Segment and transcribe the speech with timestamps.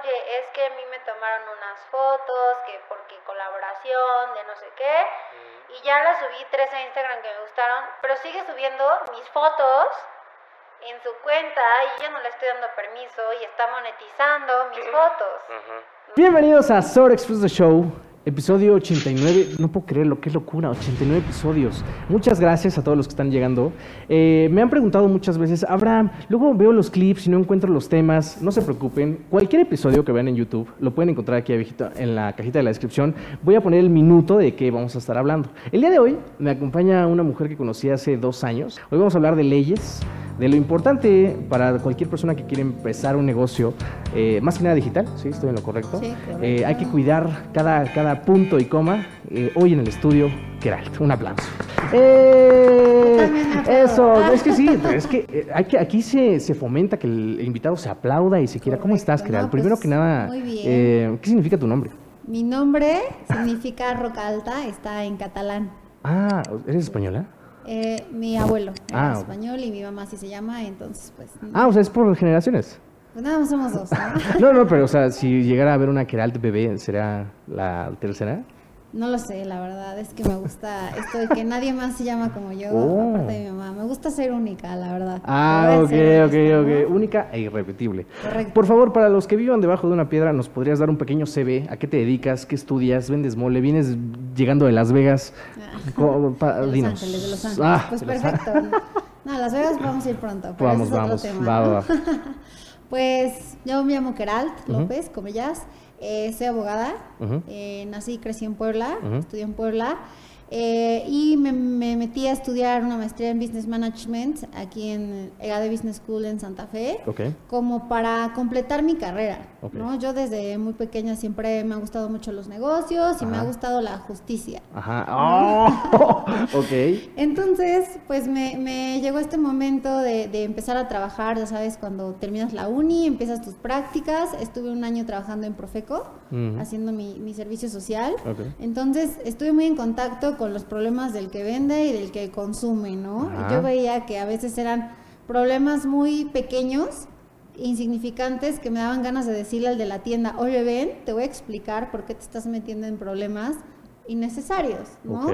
[0.00, 4.68] oye, es que a mí me tomaron unas fotos, que porque colaboración, de no sé
[4.76, 4.96] qué,
[5.76, 9.86] y ya las subí tres a Instagram que me gustaron, pero sigue subiendo mis fotos
[10.88, 15.36] en su cuenta y yo no le estoy dando permiso y está monetizando mis fotos.
[16.16, 17.92] Bienvenidos a Sor Express The Show,
[18.24, 19.56] episodio 89.
[19.58, 21.84] No puedo creerlo, qué locura, 89 episodios.
[22.08, 23.72] Muchas gracias a todos los que están llegando.
[24.12, 27.88] Eh, me han preguntado muchas veces, Abraham, luego veo los clips y no encuentro los
[27.88, 28.42] temas.
[28.42, 32.16] No se preocupen, cualquier episodio que vean en YouTube lo pueden encontrar aquí abajito en
[32.16, 33.14] la cajita de la descripción.
[33.42, 35.48] Voy a poner el minuto de qué vamos a estar hablando.
[35.70, 38.80] El día de hoy me acompaña una mujer que conocí hace dos años.
[38.90, 40.02] Hoy vamos a hablar de leyes
[40.40, 43.74] de lo importante para cualquier persona que quiere empezar un negocio,
[44.14, 45.28] eh, más que nada digital, ¿sí?
[45.28, 46.00] Estoy en lo correcto.
[46.00, 46.42] Sí, correcto.
[46.42, 49.06] Eh, hay que cuidar cada, cada punto y coma.
[49.30, 51.48] Eh, hoy en el estudio, Geralt, un aplauso.
[51.92, 53.28] ¡Eh!
[53.68, 57.40] Eso, es que sí, es que, eh, hay que aquí se, se fomenta que el
[57.42, 58.78] invitado se aplauda y se quiera.
[58.78, 59.46] ¿Cómo estás, Geralt?
[59.46, 60.58] no, Primero pues, que nada, muy bien.
[60.66, 61.90] eh, ¿qué significa tu nombre?
[62.26, 62.98] Mi nombre
[63.30, 65.70] significa roca alta, está en catalán.
[66.04, 67.26] Ah, ¿eres española?
[67.66, 71.66] Eh, mi abuelo era Ah, español y mi mamá así se llama, entonces pues, Ah,
[71.68, 72.80] o sea, es por generaciones.
[73.12, 73.90] pues nada somos dos.
[73.92, 73.98] ¿no?
[74.40, 78.42] No, no, pero o sea, si llegara a haber una Geralt bebé, ¿será la tercera?
[78.92, 82.02] No lo sé, la verdad es que me gusta esto de que nadie más se
[82.02, 83.10] llama como yo, Oh.
[83.14, 83.72] aparte de mi mamá.
[83.72, 85.22] Me gusta ser única, la verdad.
[85.24, 85.92] Ah, ok,
[86.26, 86.88] ok, ok.
[86.88, 86.94] ¿no?
[86.96, 88.06] Única e irrepetible.
[88.20, 88.52] Correcto.
[88.52, 91.26] Por favor, para los que vivan debajo de una piedra, ¿nos podrías dar un pequeño
[91.26, 91.68] CV?
[91.70, 92.46] ¿A qué te dedicas?
[92.46, 93.08] ¿Qué estudias?
[93.10, 93.60] ¿Vendes mole?
[93.60, 93.96] ¿Vienes
[94.34, 95.34] llegando de Las Vegas?
[95.56, 95.78] Ah.
[96.66, 96.84] De Los.
[96.84, 97.60] Ángeles, de Los Ángeles.
[97.64, 98.50] Ah, pues perfecto.
[99.24, 100.54] No, a Las Vegas vamos a ir pronto.
[100.58, 101.24] Pero Vamos, ese es vamos.
[101.24, 101.72] Otro tema, Va, ¿no?
[101.74, 101.84] va.
[102.90, 104.66] Pues yo me llamo Keralt.
[104.66, 105.62] López, comillas.
[106.00, 106.94] Eh, soy abogada.
[107.48, 108.98] Eh, nací y crecí en Puebla.
[109.18, 109.98] Estudié en Puebla.
[110.50, 115.70] Eh, y me, me metí a estudiar una maestría en Business Management aquí en EGADE
[115.70, 117.20] Business School en Santa Fe Ok.
[117.48, 119.74] como para completar mi carrera, Ok.
[119.74, 119.98] ¿no?
[119.98, 123.46] Yo desde muy pequeña siempre me han gustado mucho los negocios y me ha Ajá.
[123.48, 124.60] gustado la justicia.
[124.74, 125.06] Ajá.
[125.92, 126.24] Oh,
[126.58, 126.72] ok.
[127.16, 132.14] Entonces, pues me, me llegó este momento de, de empezar a trabajar, ya sabes, cuando
[132.14, 134.30] terminas la uni, empiezas tus prácticas.
[134.40, 136.58] Estuve un año trabajando en Profeco, Ujú.
[136.60, 138.14] haciendo mi, mi servicio social.
[138.58, 142.96] Entonces, estuve muy en contacto con los problemas del que vende y del que consume,
[142.96, 143.28] ¿no?
[143.28, 143.52] Ajá.
[143.52, 144.96] Yo veía que a veces eran
[145.26, 147.08] problemas muy pequeños,
[147.58, 151.24] insignificantes, que me daban ganas de decirle al de la tienda, oye, ven, te voy
[151.24, 153.56] a explicar por qué te estás metiendo en problemas
[154.08, 155.28] innecesarios, ¿no?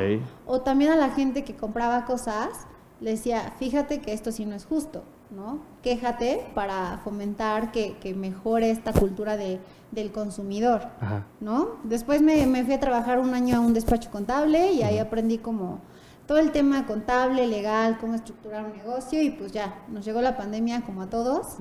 [0.45, 2.67] O también a la gente que compraba cosas,
[3.01, 5.61] le decía, fíjate que esto sí no es justo, ¿no?
[5.83, 9.61] Quéjate para fomentar que, que mejore esta cultura de,
[9.91, 11.27] del consumidor, Ajá.
[11.41, 11.77] ¿no?
[11.85, 15.39] Después me, me fui a trabajar un año a un despacho contable y ahí aprendí
[15.39, 15.81] como
[16.27, 20.37] todo el tema contable, legal, cómo estructurar un negocio y pues ya, nos llegó la
[20.37, 21.57] pandemia como a todos.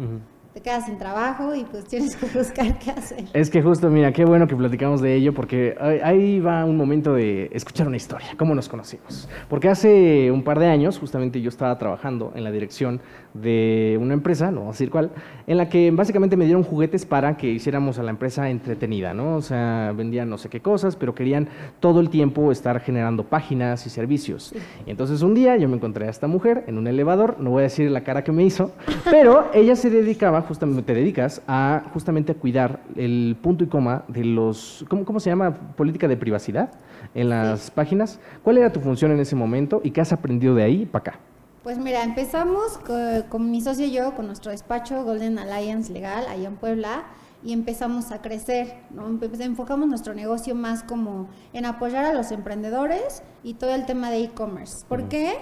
[0.55, 3.25] Te quedas sin trabajo y pues tienes que buscar qué hacer.
[3.33, 7.13] Es que justo, mira, qué bueno que platicamos de ello, porque ahí- va un momento
[7.13, 9.27] de escuchar una historia, cómo nos conocimos.
[9.49, 13.01] Porque hace un par de años, justamente yo estaba trabajando en la dirección
[13.33, 15.11] de una empresa, no voy a decir cuál,
[15.45, 19.35] en la que básicamente me dieron juguetes para que hiciéramos a la empresa entretenida, ¿no?
[19.35, 21.49] O sea, vendían no sé qué cosas, pero querían
[21.81, 24.53] todo el tiempo estar generando páginas y servicios.
[24.87, 27.59] Y entonces un día yo me encontré a esta mujer en un elevador, no voy
[27.59, 28.71] a decir la cara que me hizo,
[29.11, 34.03] pero ella se dedicaba, justamente, te dedicas a justamente a cuidar el punto y coma
[34.07, 35.53] de los, ¿cómo, cómo se llama?
[35.75, 36.71] Política de privacidad
[37.13, 38.19] en las páginas.
[38.43, 41.19] ¿Cuál era tu función en ese momento y qué has aprendido de ahí para acá?
[41.63, 46.25] Pues mira, empezamos co- con, mi socio y yo con nuestro despacho Golden Alliance Legal
[46.29, 47.05] allá en Puebla
[47.43, 49.07] y empezamos a crecer, ¿no?
[49.09, 54.11] Empe- enfocamos nuestro negocio más como en apoyar a los emprendedores y todo el tema
[54.11, 54.85] de e-commerce.
[54.87, 55.33] ¿Por qué?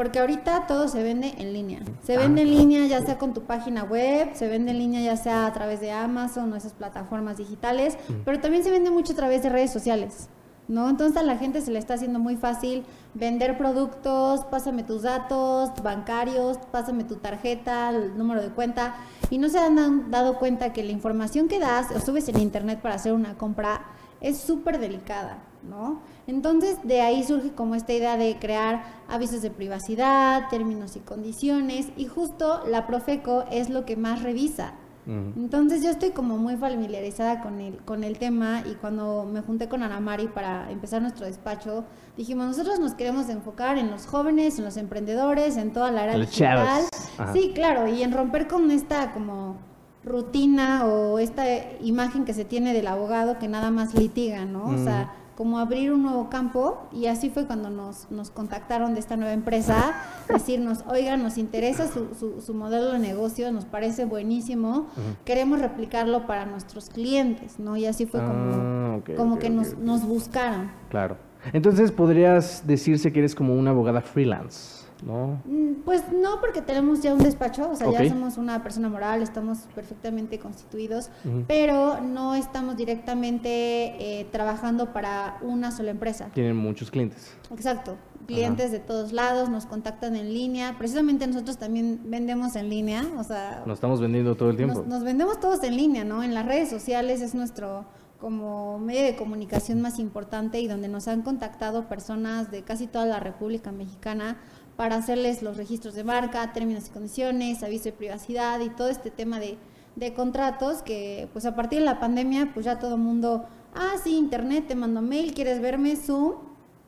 [0.00, 1.80] Porque ahorita todo se vende en línea.
[2.02, 5.14] Se vende en línea ya sea con tu página web, se vende en línea ya
[5.14, 9.16] sea a través de Amazon o esas plataformas digitales, pero también se vende mucho a
[9.16, 10.30] través de redes sociales.
[10.68, 10.88] ¿no?
[10.88, 15.70] Entonces a la gente se le está haciendo muy fácil vender productos, pásame tus datos
[15.82, 18.94] bancarios, pásame tu tarjeta, el número de cuenta,
[19.28, 22.80] y no se han dado cuenta que la información que das o subes en internet
[22.80, 23.82] para hacer una compra
[24.22, 26.00] es súper delicada, ¿no?
[26.30, 31.88] Entonces de ahí surge como esta idea de crear avisos de privacidad, términos y condiciones,
[31.96, 34.74] y justo la Profeco es lo que más revisa.
[35.06, 39.68] Entonces yo estoy como muy familiarizada con el, con el tema y cuando me junté
[39.68, 41.84] con Ana Mari para empezar nuestro despacho,
[42.16, 46.16] dijimos, nosotros nos queremos enfocar en los jóvenes, en los emprendedores, en toda la era
[46.16, 46.84] Los digital.
[47.32, 49.56] Sí, claro, y en romper con esta como
[50.04, 51.44] rutina o esta
[51.80, 54.66] imagen que se tiene del abogado que nada más litiga, ¿no?
[54.66, 59.00] O sea, como abrir un nuevo campo y así fue cuando nos, nos contactaron de
[59.00, 59.94] esta nueva empresa,
[60.28, 64.86] decirnos, oiga, nos interesa su, su, modelo de negocio, nos parece buenísimo,
[65.24, 67.76] queremos replicarlo para nuestros clientes, ¿no?
[67.76, 70.70] Y así fue como, ah, como que Nos, nos buscaron.
[70.90, 71.16] Claro.
[71.52, 74.79] Entonces podrías decirse que eres como una abogada freelance.
[75.02, 75.40] ¿No?
[75.44, 79.22] Mm, pues no, porque tenemos ya un despacho, o sea, ya somos una persona moral,
[79.22, 81.10] estamos perfectamente constituidos,
[81.46, 86.30] pero no estamos directamente eh, trabajando para una sola empresa.
[86.34, 87.34] Tienen muchos clientes.
[87.50, 93.04] Exacto, clientes de todos lados, nos contactan en línea, precisamente nosotros también vendemos en línea,
[93.16, 93.62] o sea...
[93.66, 94.84] Nos estamos vendiendo todo el tiempo.
[94.86, 96.22] nos vendemos todos en línea, ¿no?
[96.22, 97.86] En las redes sociales es nuestro
[98.20, 103.06] como medio de comunicación más importante y donde nos han contactado personas de casi toda
[103.06, 104.36] la República Mexicana
[104.80, 109.10] para hacerles los registros de marca, términos y condiciones, aviso de privacidad y todo este
[109.10, 109.58] tema de,
[109.94, 113.44] de contratos que pues a partir de la pandemia pues ya todo el mundo,
[113.74, 116.36] ah sí, internet, te mando mail, quieres verme, Zoom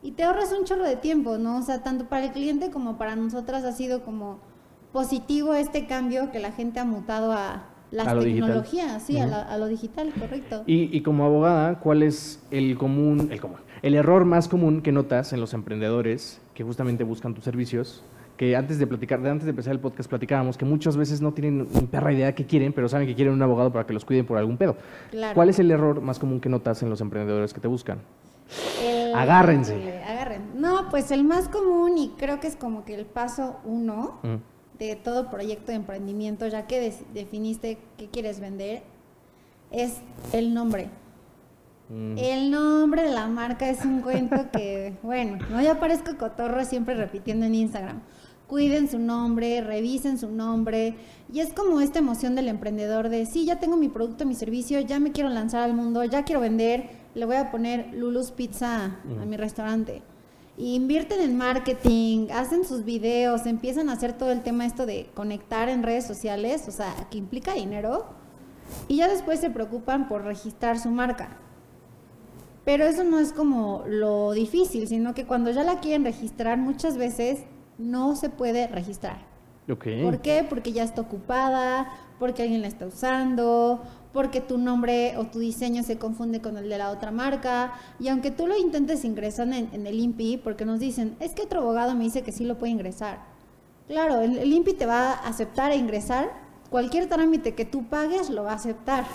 [0.01, 1.59] y te ahorras un chorro de tiempo, ¿no?
[1.59, 4.39] O sea, tanto para el cliente como para nosotras ha sido como
[4.91, 10.11] positivo este cambio que la gente ha mutado a, las tecnologías, sí, a, lo digital,
[10.19, 10.63] correcto.
[10.65, 14.91] Y, y, como abogada, ¿cuál es el común, el común, el error más común que
[14.91, 18.03] notas en los emprendedores que justamente buscan tus servicios?
[18.37, 21.33] Que antes de platicar, de antes de empezar el podcast platicábamos que muchas veces no
[21.33, 23.93] tienen ni perra idea de qué quieren, pero saben que quieren un abogado para que
[23.93, 24.75] los cuiden por algún pedo.
[25.33, 27.99] ¿Cuál es el error más común que notas en los emprendedores que te buscan?
[29.15, 30.01] Agárrense.
[30.03, 30.59] Agarren.
[30.59, 34.19] No, pues el más común y creo que es como que el paso uno
[34.79, 38.83] de todo proyecto de emprendimiento, ya que definiste qué quieres vender,
[39.71, 40.01] es
[40.33, 40.89] el nombre.
[41.89, 42.17] Mm.
[42.17, 46.95] El nombre de la marca es un cuento que, bueno, no ya parezco cotorro siempre
[46.95, 48.01] repitiendo en Instagram.
[48.47, 50.95] Cuiden su nombre, revisen su nombre.
[51.31, 54.79] Y es como esta emoción del emprendedor de, sí, ya tengo mi producto, mi servicio,
[54.79, 58.85] ya me quiero lanzar al mundo, ya quiero vender, le voy a poner Lulu's Pizza
[58.85, 59.29] a mm.
[59.29, 60.01] mi restaurante
[60.57, 65.69] invierten en marketing, hacen sus videos, empiezan a hacer todo el tema esto de conectar
[65.69, 68.05] en redes sociales, o sea, que implica dinero,
[68.87, 71.37] y ya después se preocupan por registrar su marca.
[72.65, 76.97] Pero eso no es como lo difícil, sino que cuando ya la quieren registrar, muchas
[76.97, 77.43] veces
[77.77, 79.33] no se puede registrar.
[80.03, 80.45] ¿Por qué?
[80.47, 81.87] Porque ya está ocupada,
[82.19, 83.81] porque alguien la está usando,
[84.11, 87.73] porque tu nombre o tu diseño se confunde con el de la otra marca.
[87.99, 91.61] Y aunque tú lo intentes ingresar en, el INPI, porque nos dicen, es que otro
[91.61, 93.19] abogado me dice que sí lo puede ingresar.
[93.87, 96.31] Claro, el, el INPI te va a aceptar e ingresar.
[96.69, 99.05] Cualquier trámite que tú pagues lo va a aceptar.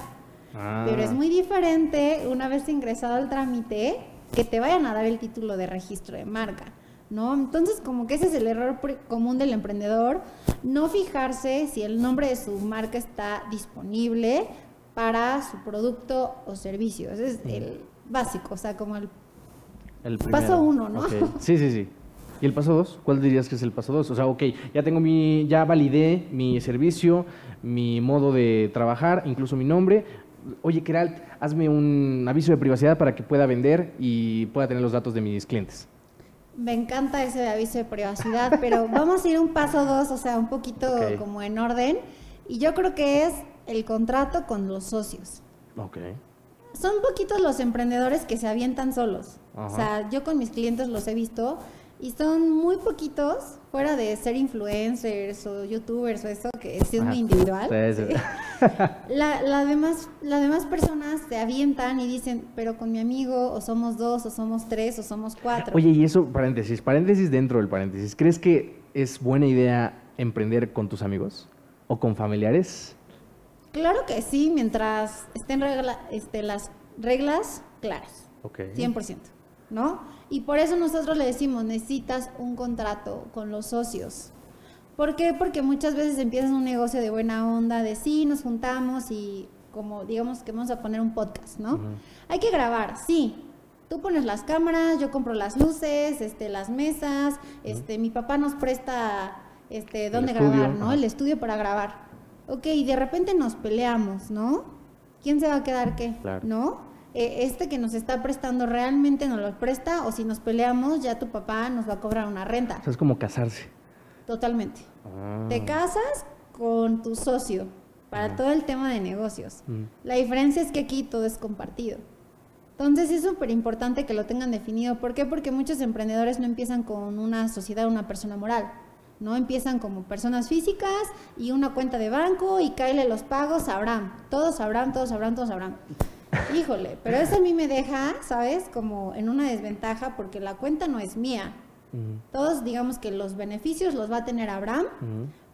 [0.55, 0.85] Ah.
[0.89, 3.97] Pero es muy diferente una vez ingresado el trámite
[4.35, 6.73] que te vayan a dar el título de registro de marca.
[7.11, 7.33] ¿no?
[7.33, 8.79] Entonces, como que ese es el error
[9.09, 10.21] común del emprendedor,
[10.63, 14.47] no fijarse si el nombre de su marca está disponible,
[14.99, 17.13] para su producto o servicio.
[17.13, 19.09] Ese es el básico, o sea, como el,
[20.29, 21.09] paso uno, ¿no?
[21.39, 21.89] Sí, sí, sí.
[22.41, 22.99] ¿Y el paso dos?
[23.05, 24.11] ¿Cuál dirías que es el paso dos?
[24.11, 24.43] O sea, ok,
[24.75, 27.27] ya tengo mi, ya validé mi servicio,
[27.63, 30.05] mi modo de trabajar, incluso mi nombre.
[30.63, 34.93] Oye, Keralt, hazme un aviso de privacidad para que pueda vender y pueda tener los
[34.93, 35.89] datos de mis clientes.
[36.57, 40.39] Me encanta ese aviso de privacidad, pero vamos a ir un paso dos, o sea,
[40.39, 41.99] un poquito como en orden.
[42.49, 43.35] Y yo creo que es
[43.67, 45.43] el contrato con los socios.
[45.77, 45.99] Ok.
[46.73, 49.39] Son poquitos los emprendedores que se avientan solos.
[49.55, 51.59] O sea, yo con mis clientes los he visto
[52.01, 57.19] y son muy poquitos, fuera de ser influencers o youtubers o eso, que es muy
[57.19, 57.69] individual.
[59.09, 63.61] la, la demás, las demás personas se avientan y dicen, pero con mi amigo, o
[63.61, 65.75] somos dos, o somos tres, o somos cuatro.
[65.75, 70.89] Oye, y eso, paréntesis, paréntesis dentro del paréntesis, ¿crees que es buena idea emprender con
[70.89, 71.49] tus amigos
[71.89, 72.95] o con familiares?
[73.73, 78.29] Claro que sí, mientras estén regla, este, las reglas claras.
[78.43, 78.61] Ok.
[78.75, 79.17] 100%,
[79.71, 80.18] ¿no?
[80.31, 84.33] Y por eso nosotros le decimos, necesitas un contrato con los socios.
[84.97, 85.35] ¿Por qué?
[85.35, 90.05] Porque muchas veces empiezas un negocio de buena onda, de sí, nos juntamos y como
[90.05, 91.79] digamos que vamos a poner un podcast, ¿no?
[92.29, 93.45] Hay que grabar, sí.
[93.89, 98.55] Tú pones las cámaras, yo compro las luces, este, las mesas, este, mi papá nos
[98.55, 100.93] presta este, dónde grabar, ¿no?
[100.93, 102.09] El estudio para grabar
[102.49, 104.65] ok, y de repente nos peleamos, ¿no?
[105.23, 106.15] ¿Quién se va a quedar qué?
[106.43, 106.88] ¿No?
[107.21, 111.19] Eh, este que nos está prestando realmente nos lo presta o si nos peleamos ya
[111.19, 112.81] tu papá nos va a cobrar una renta.
[112.87, 113.69] es como casarse.
[114.25, 114.83] Totalmente.
[115.05, 115.47] Ah.
[115.49, 117.67] Te casas con tu socio
[118.09, 119.65] para todo el tema de negocios.
[119.67, 119.83] Mm.
[120.05, 121.99] La diferencia es que aquí todo es compartido.
[122.79, 125.01] Entonces es súper importante que lo tengan definido.
[125.01, 125.27] ¿Por qué?
[125.27, 128.71] Porque muchos emprendedores no empiezan con una sociedad, una persona moral.
[129.19, 129.35] ¿no?
[129.35, 130.93] Empiezan como personas físicas
[131.37, 135.49] y una cuenta de banco y caerle los pagos sabrán, todos sabrán, todos sabrán, todos
[135.49, 135.77] sabrán.
[136.55, 138.69] Híjole, pero eso a mí me deja, ¿sabes?
[138.73, 141.55] Como en una desventaja porque la cuenta no es mía.
[142.33, 144.87] Todos digamos que los beneficios los va a tener Abraham,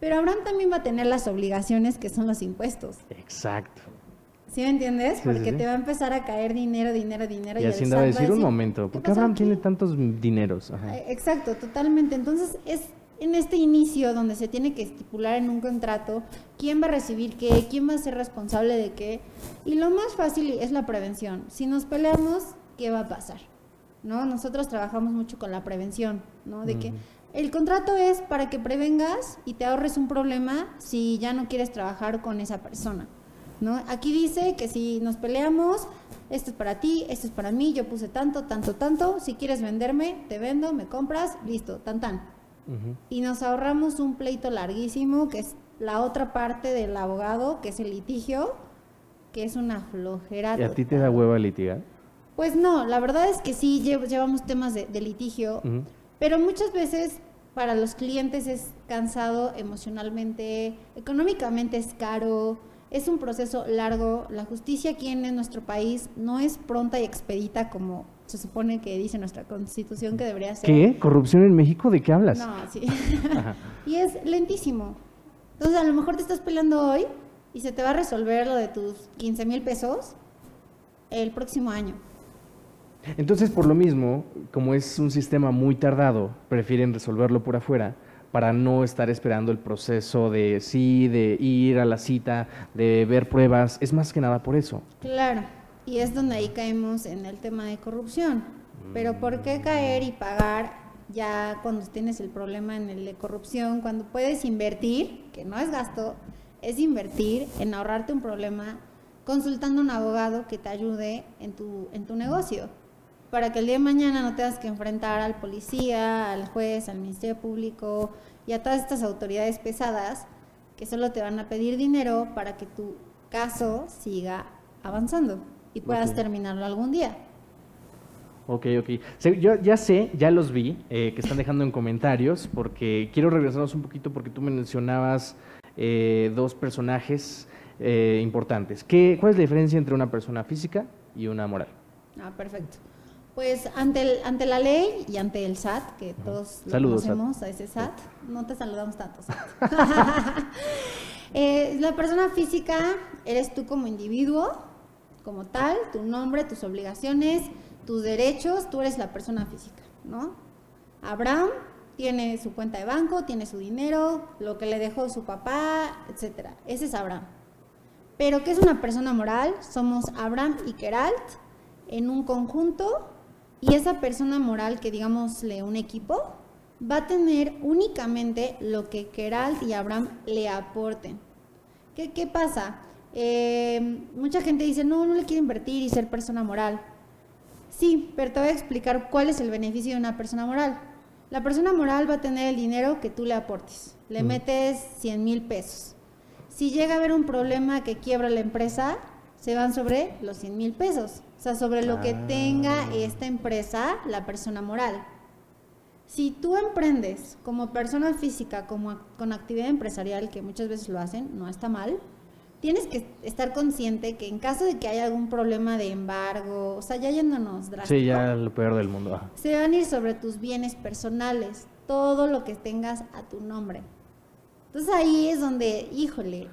[0.00, 2.96] pero Abraham también va a tener las obligaciones que son los impuestos.
[3.10, 3.82] Exacto.
[4.54, 5.18] ¿Sí me entiendes?
[5.18, 7.60] Sí, Porque sí, te va a empezar a caer dinero, dinero, dinero.
[7.60, 10.70] Y Hacienda va a decir un momento, ¿por qué Abraham aquí?" tiene tantos dineros?
[10.70, 10.96] Ajá.
[10.96, 12.14] Eh, Exacto, totalmente.
[12.14, 12.82] Entonces es
[13.20, 16.22] en este inicio donde se tiene que estipular en un contrato
[16.58, 19.20] quién va a recibir qué, quién va a ser responsable de qué.
[19.64, 21.44] Y lo más fácil es la prevención.
[21.48, 22.42] Si nos peleamos,
[22.76, 23.40] ¿qué va a pasar?
[24.02, 24.26] ¿No?
[24.26, 26.66] Nosotros trabajamos mucho con la prevención, ¿no?
[26.66, 26.92] De que
[27.32, 31.72] el contrato es para que prevengas y te ahorres un problema si ya no quieres
[31.72, 33.08] trabajar con esa persona.
[33.60, 33.82] ¿no?
[33.88, 35.88] Aquí dice que si nos peleamos,
[36.30, 39.62] esto es para ti, esto es para mí, yo puse tanto, tanto, tanto, si quieres
[39.62, 42.22] venderme, te vendo, me compras, listo, tan tan.
[43.10, 47.80] Y nos ahorramos un pleito larguísimo, que es la otra parte del abogado, que es
[47.80, 48.54] el litigio,
[49.32, 50.58] que es una flojera.
[50.58, 51.82] ¿Y a ti te da hueva litigar?
[52.36, 55.62] Pues no, la verdad es que sí lle- llevamos temas de, de litigio,
[56.18, 57.20] pero muchas veces
[57.54, 62.58] para los clientes es cansado emocionalmente, económicamente es caro,
[62.90, 64.26] es un proceso largo.
[64.30, 68.98] La justicia aquí en nuestro país no es pronta y expedita como se supone que
[68.98, 70.66] dice nuestra constitución que debería ser.
[70.66, 70.98] ¿Qué?
[70.98, 71.90] ¿Corrupción en México?
[71.90, 72.38] ¿De qué hablas?
[72.38, 72.82] No, sí.
[73.86, 74.96] Y es lentísimo.
[75.54, 77.06] Entonces a lo mejor te estás peleando hoy
[77.52, 80.16] y se te va a resolver lo de tus 15 mil pesos
[81.10, 81.94] el próximo año.
[83.18, 87.94] Entonces, por lo mismo, como es un sistema muy tardado, prefieren resolverlo por afuera
[88.32, 93.28] para no estar esperando el proceso de sí, de ir a la cita, de ver
[93.28, 93.78] pruebas.
[93.80, 94.82] Es más que nada por eso.
[95.00, 95.42] Claro,
[95.86, 98.44] y es donde ahí caemos en el tema de corrupción.
[98.92, 103.80] Pero ¿por qué caer y pagar ya cuando tienes el problema en el de corrupción,
[103.80, 106.14] cuando puedes invertir, que no es gasto,
[106.62, 108.80] es invertir en ahorrarte un problema
[109.24, 112.68] consultando a un abogado que te ayude en tu, en tu negocio?
[113.30, 116.98] Para que el día de mañana no tengas que enfrentar al policía, al juez, al
[116.98, 118.12] Ministerio Público
[118.46, 120.26] y a todas estas autoridades pesadas
[120.76, 122.96] que solo te van a pedir dinero para que tu
[123.30, 124.46] caso siga
[124.82, 127.16] avanzando y puedas terminarlo algún día.
[128.46, 128.90] Ok, ok.
[129.40, 133.74] Yo ya sé, ya los vi, eh, que están dejando en comentarios, porque quiero regresarnos
[133.74, 135.36] un poquito porque tú mencionabas
[135.76, 137.48] eh, dos personajes
[137.80, 138.84] eh, importantes.
[138.84, 141.68] ¿Qué, ¿Cuál es la diferencia entre una persona física y una moral?
[142.22, 142.76] Ah, perfecto.
[143.34, 147.10] Pues ante, el, ante la ley y ante el SAT, que todos lo Saludos, SAT.
[147.10, 149.36] conocemos a ese SAT, no te saludamos tanto, SAT.
[151.36, 152.78] Eh, la persona física
[153.24, 154.52] eres tú como individuo,
[155.24, 157.50] como tal, tu nombre, tus obligaciones,
[157.86, 160.34] tus derechos, tú eres la persona física, ¿no?
[161.02, 161.48] Abraham
[161.96, 166.56] tiene su cuenta de banco, tiene su dinero, lo que le dejó su papá, etcétera.
[166.66, 167.24] Ese es Abraham.
[168.16, 169.54] Pero ¿qué es una persona moral?
[169.60, 171.38] Somos Abraham y Keralt
[171.88, 173.08] en un conjunto
[173.60, 176.34] y esa persona moral que digamosle un equipo
[176.80, 181.18] va a tener únicamente lo que Keralt y Abraham le aporten.
[181.94, 182.80] ¿Qué, qué pasa?
[183.16, 186.80] Eh, mucha gente dice, no, no le quiero invertir y ser persona moral.
[187.70, 190.78] Sí, pero te voy a explicar cuál es el beneficio de una persona moral.
[191.30, 193.96] La persona moral va a tener el dinero que tú le aportes.
[194.08, 194.26] Le Mm.
[194.26, 195.94] metes 100 mil pesos.
[196.48, 198.98] Si llega a haber un problema que quiebra la empresa,
[199.40, 201.22] se van sobre los 100 mil pesos.
[201.38, 202.26] O sea, sobre lo que Ah.
[202.26, 205.04] tenga esta empresa, la persona moral.
[206.06, 211.36] Si tú emprendes como persona física, como con actividad empresarial, que muchas veces lo hacen,
[211.38, 211.98] no está mal,
[212.64, 216.80] tienes que estar consciente que en caso de que haya algún problema de embargo, o
[216.80, 219.14] sea, ya yéndonos drástico, Sí, ya lo peor del mundo.
[219.14, 219.30] ajá.
[219.34, 223.82] se van a ir sobre tus bienes personales, todo lo que tengas a tu nombre.
[224.68, 226.48] Entonces ahí es donde, híjole,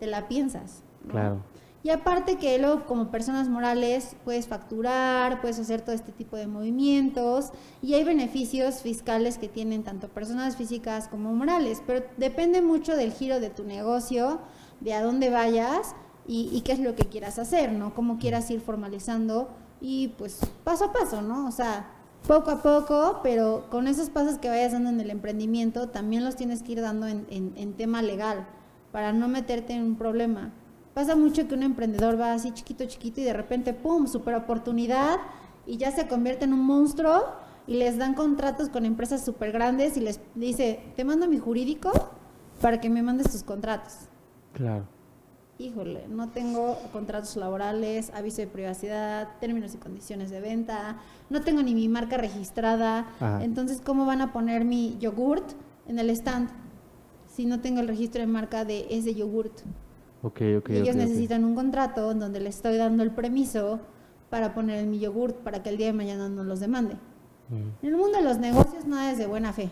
[0.00, 0.82] te la piensas.
[1.04, 1.10] ¿no?
[1.12, 1.42] Claro.
[1.82, 6.46] Y aparte que luego como personas morales puedes facturar, puedes hacer todo este tipo de
[6.46, 7.50] movimientos
[7.82, 13.12] y hay beneficios fiscales que tienen tanto personas físicas como morales, pero depende mucho del
[13.12, 14.40] giro de tu negocio,
[14.80, 15.94] de a dónde vayas
[16.26, 17.94] y, qué es lo que quieras hacer, ¿no?
[17.94, 19.48] Cómo quieras ir formalizando
[19.80, 21.46] y pues paso a paso, ¿no?
[21.48, 21.90] O sea,
[22.26, 26.36] poco a poco, pero con esos pasos que vayas dando en el emprendimiento también los
[26.36, 28.46] tienes que ir dando en, en- en tema legal
[28.92, 30.52] para no meterte en un problema.
[30.92, 35.16] Pasa mucho que un emprendedor va así chiquito, chiquito y de repente, ¡pum!, super oportunidad
[35.64, 37.24] y ya se convierte en un monstruo
[37.66, 41.92] y les dan contratos con empresas súper grandes y les dice, te mando mi jurídico
[42.60, 44.07] para que me mandes tus contratos.
[44.58, 44.84] Claro.
[45.60, 50.98] Híjole, no tengo contratos laborales, aviso de privacidad, términos y condiciones de venta,
[51.30, 53.42] no tengo ni mi marca registrada, Ajá.
[53.42, 55.52] entonces ¿cómo van a poner mi yogurt
[55.86, 56.50] en el stand
[57.26, 59.60] si no tengo el registro de marca de ese yogurt?
[60.22, 60.70] Ok, ok.
[60.70, 63.80] y ellos necesitan un contrato donde les estoy dando el permiso
[64.30, 66.94] para poner en mi yogurt para que el día de mañana no los demande.
[67.48, 67.84] Mm.
[67.86, 69.70] En el mundo de los negocios nada es de buena fe.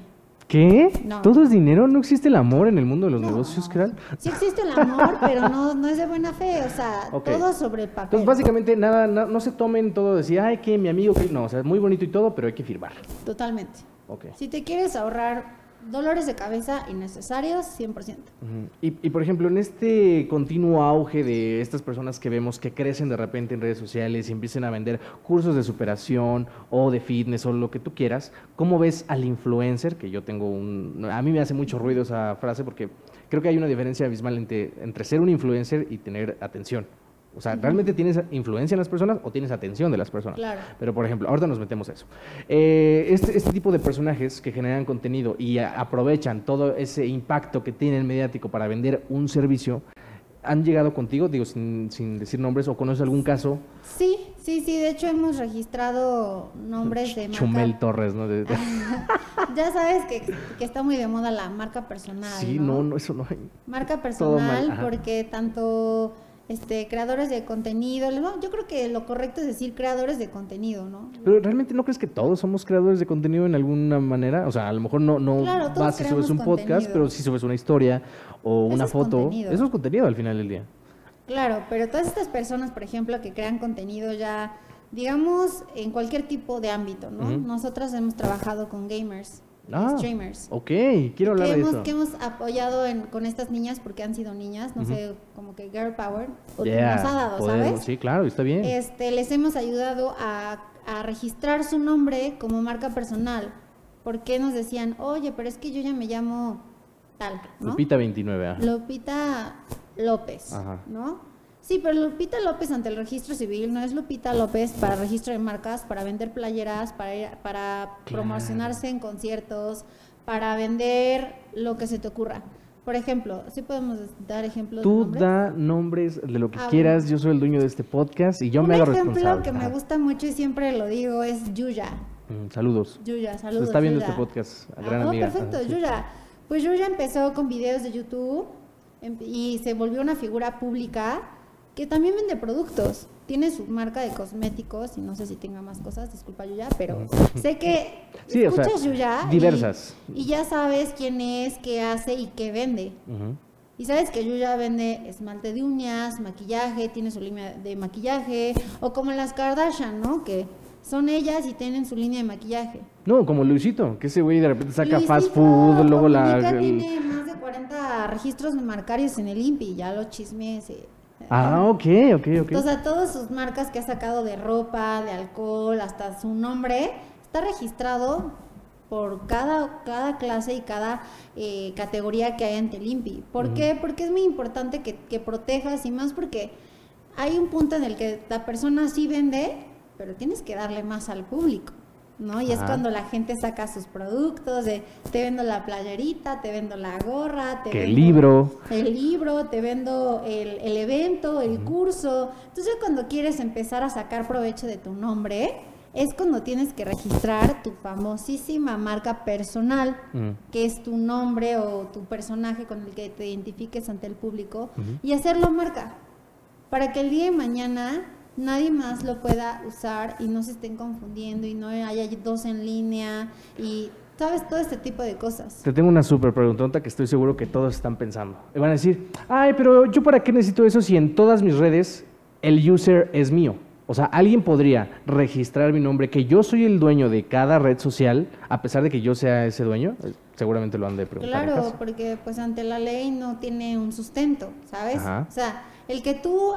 [0.49, 0.93] ¿Qué?
[1.05, 1.23] No.
[1.23, 1.89] ¿Todo es dinero?
[1.89, 3.29] ¿No existe el amor en el mundo de los No.
[3.31, 3.97] negocios, Kral?
[4.19, 7.83] Sí existe el amor, pero no, no es de buena fe, o sea, todo sobre
[7.85, 8.05] el papel.
[8.21, 11.29] Entonces, básicamente, nada, na- no se tomen todo de decir, ay, que mi amigo, que
[11.31, 12.93] no, o sea, es muy bonito y todo, pero hay que firmar.
[13.25, 13.81] Totalmente.
[14.07, 14.27] Ok.
[14.37, 17.95] Si te quieres ahorrar dolores de cabeza innecesarios, 100%.
[17.95, 18.17] Ujú.
[18.81, 23.09] Y, y, por ejemplo, en este continuo auge de estas personas que vemos que crecen
[23.09, 27.47] de repente en redes sociales y empiezan a vender cursos de superación o de fitness
[27.47, 29.97] o lo que tú quieras, ¿cómo ves al influencer?
[29.97, 31.07] Que yo tengo un...
[31.11, 32.89] A mí me hace mucho ruido esa frase porque
[33.29, 36.87] creo que hay una diferencia abismal entre, entre ser un influencer y tener atención.
[37.37, 40.37] O sea, ¿realmente tienes influencia en las personas o tienes atención de las personas?
[40.39, 40.61] Claro.
[40.79, 42.07] Pero, por ejemplo, ahorita nos metemos a eso.
[42.49, 47.63] Eh, este, este tipo de personajes que generan contenido y a- aprovechan todo ese impacto
[47.63, 49.83] que tienen mediático para vender un servicio,
[50.43, 53.59] ¿han llegado contigo, digo, sin, sin decir nombres, o conoces algún caso?
[53.83, 57.39] Sí, sí, sí, de hecho hemos registrado nombres de marca.
[57.45, 58.29] Chumel Torres, ¿no?
[58.29, 58.57] De- de-
[59.57, 60.23] Ya sabes que,
[60.59, 62.31] que está muy de moda la marca personal.
[62.41, 63.39] sí, no, no, eso no hay.
[63.67, 66.15] Marca personal porque tanto
[66.49, 70.89] este creadores de contenido, no, yo creo que lo correcto es decir creadores de contenido,
[70.89, 71.11] ¿no?
[71.25, 74.47] Pero ¿realmente no crees que todos somos creadores de contenido en alguna manera?
[74.47, 77.23] O sea, a lo mejor no, no Claro, vas y subes un podcast, pero si
[77.23, 78.03] subes una historia
[78.45, 79.23] o Eso una es foto.
[79.23, 79.51] contenido.
[79.53, 80.65] Eso es contenido al final del día.
[81.27, 84.57] Claro, pero todas estas personas, por ejemplo, que crean contenido ya,
[84.93, 87.37] digamos, en cualquier tipo de ámbito, ¿no?
[87.39, 90.47] Nosotras hemos trabajado con gamers, Ah, streamers.
[90.51, 90.67] Ok,
[91.17, 91.83] quiero hablar que de hemos, eso.
[91.83, 95.71] que hemos apoyado en- con estas niñas porque han sido niñas, no sé, como que
[95.71, 97.85] girl power, o Yeah, nos ha dado, poder- ¿sabes?
[97.85, 98.65] Sí, claro, está bien.
[98.65, 103.53] Este, les hemos ayudado a, a registrar su nombre como marca personal.
[104.05, 106.61] Porque nos decían, oye, pero es que yo ya me llamo
[107.19, 107.71] tal, ¿no?
[107.71, 108.63] Lupita 29, ajá.
[108.65, 109.57] Lupita
[109.97, 110.79] López, Ajá.
[110.87, 111.19] ¿no?
[111.67, 115.41] Sí, pero Lupita López ante el registro civil no es Lupita López para registro de
[115.41, 118.23] marcas, para vender playeras, para, ir- para Claro.
[118.23, 119.85] promocionarse en conciertos,
[120.25, 122.43] para vender lo que se te ocurra.
[122.85, 127.17] Por ejemplo, ¿sí podemos dar ejemplos Tú da nombres de lo que Ah, quieras, bueno.
[127.17, 129.43] yo soy el dueño de este podcast y yo Un me hago ejemplo responsable.
[129.43, 131.89] que me gusta mucho y siempre lo digo es Yuya.
[132.29, 133.01] Mm, saludos.
[133.05, 133.67] Yuya, Se saludos.
[133.67, 134.11] está viendo Yuya.
[134.13, 135.27] este podcast, Ah, gran oh, amiga.
[135.31, 135.67] perfecto, Ajá.
[135.67, 136.07] Yuya.
[136.47, 138.47] Pues Yuya empezó con videos de YouTube
[139.03, 141.33] em- y se volvió una figura pública
[141.77, 143.07] que también vende productos.
[143.27, 147.07] Tiene su marca de cosméticos y no sé si tenga más cosas, disculpa Yuya, pero
[147.35, 149.95] sé que Sí, o sea, escuchas Yuya y- diversas.
[150.15, 152.93] Y, ya sabes quién es, qué hace y qué vende.
[153.79, 158.93] Y sabes que Yuya vende esmalte de uñas, maquillaje, tiene su línea de maquillaje, o
[158.95, 160.25] como las Kardashian, ¿no?
[160.25, 160.47] Que
[160.83, 162.81] son ellas y tienen su línea de maquillaje.
[163.05, 166.39] No, como Luisito, que ese güey de repente saca Luisito fast food, luego la...
[166.49, 170.71] El- tiene más de 40 registros marcarios en el INPI, ya lo chismes.
[171.31, 172.27] Ah, ok, ok, ok.
[172.27, 176.93] Entonces, a todas sus marcas que ha sacado de ropa, de alcohol, hasta su nombre,
[177.23, 178.33] está registrado
[178.89, 181.03] por cada, cada clase y cada
[181.35, 183.25] eh, categoría que hay ante el INPI.
[183.33, 183.77] ¿Por qué?
[183.81, 186.53] Porque es muy importante que, que protejas y más porque
[187.17, 189.57] hay un punto en el que la persona sí vende,
[189.99, 191.73] pero tienes que darle más al público.
[192.19, 192.41] ¿No?
[192.41, 196.77] Y es cuando la gente saca sus productos de te vendo la playerita, te vendo
[196.77, 198.51] la gorra, te Que el vendo libro.
[198.71, 202.31] el libro, te vendo el, el evento, el curso.
[202.49, 205.55] Entonces cuando quieres empezar a sacar provecho de tu nombre,
[205.93, 210.31] es cuando tienes que registrar tu famosísima marca personal, Mm.
[210.53, 214.71] que es tu nombre o tu personaje con el que te identifiques ante el público,
[215.03, 215.95] y hacerlo marca,
[216.71, 218.05] para que el día de mañana
[218.37, 222.65] nadie más lo pueda usar y no se estén confundiendo y no haya dos en
[222.65, 224.47] línea y, ¿sabes?
[224.49, 225.63] Todo este tipo de cosas.
[225.63, 228.39] Te tengo una súper preguntota que estoy seguro que todos están pensando.
[228.55, 231.57] Y van a decir, ay, pero yo para qué necesito eso si en todas mis
[231.57, 232.05] redes
[232.43, 233.57] el user es mío.
[233.89, 237.79] O sea, alguien podría registrar mi nombre, que yo soy el dueño de cada red
[237.79, 239.95] social, a pesar de que yo sea ese dueño.
[240.03, 241.45] Eh, Seguramente lo han de preguntar.
[241.45, 244.97] Claro, porque pues ante la ley no tiene un sustento, ¿sabes?
[244.97, 245.27] Ajá.
[245.27, 246.53] O sea, el que tú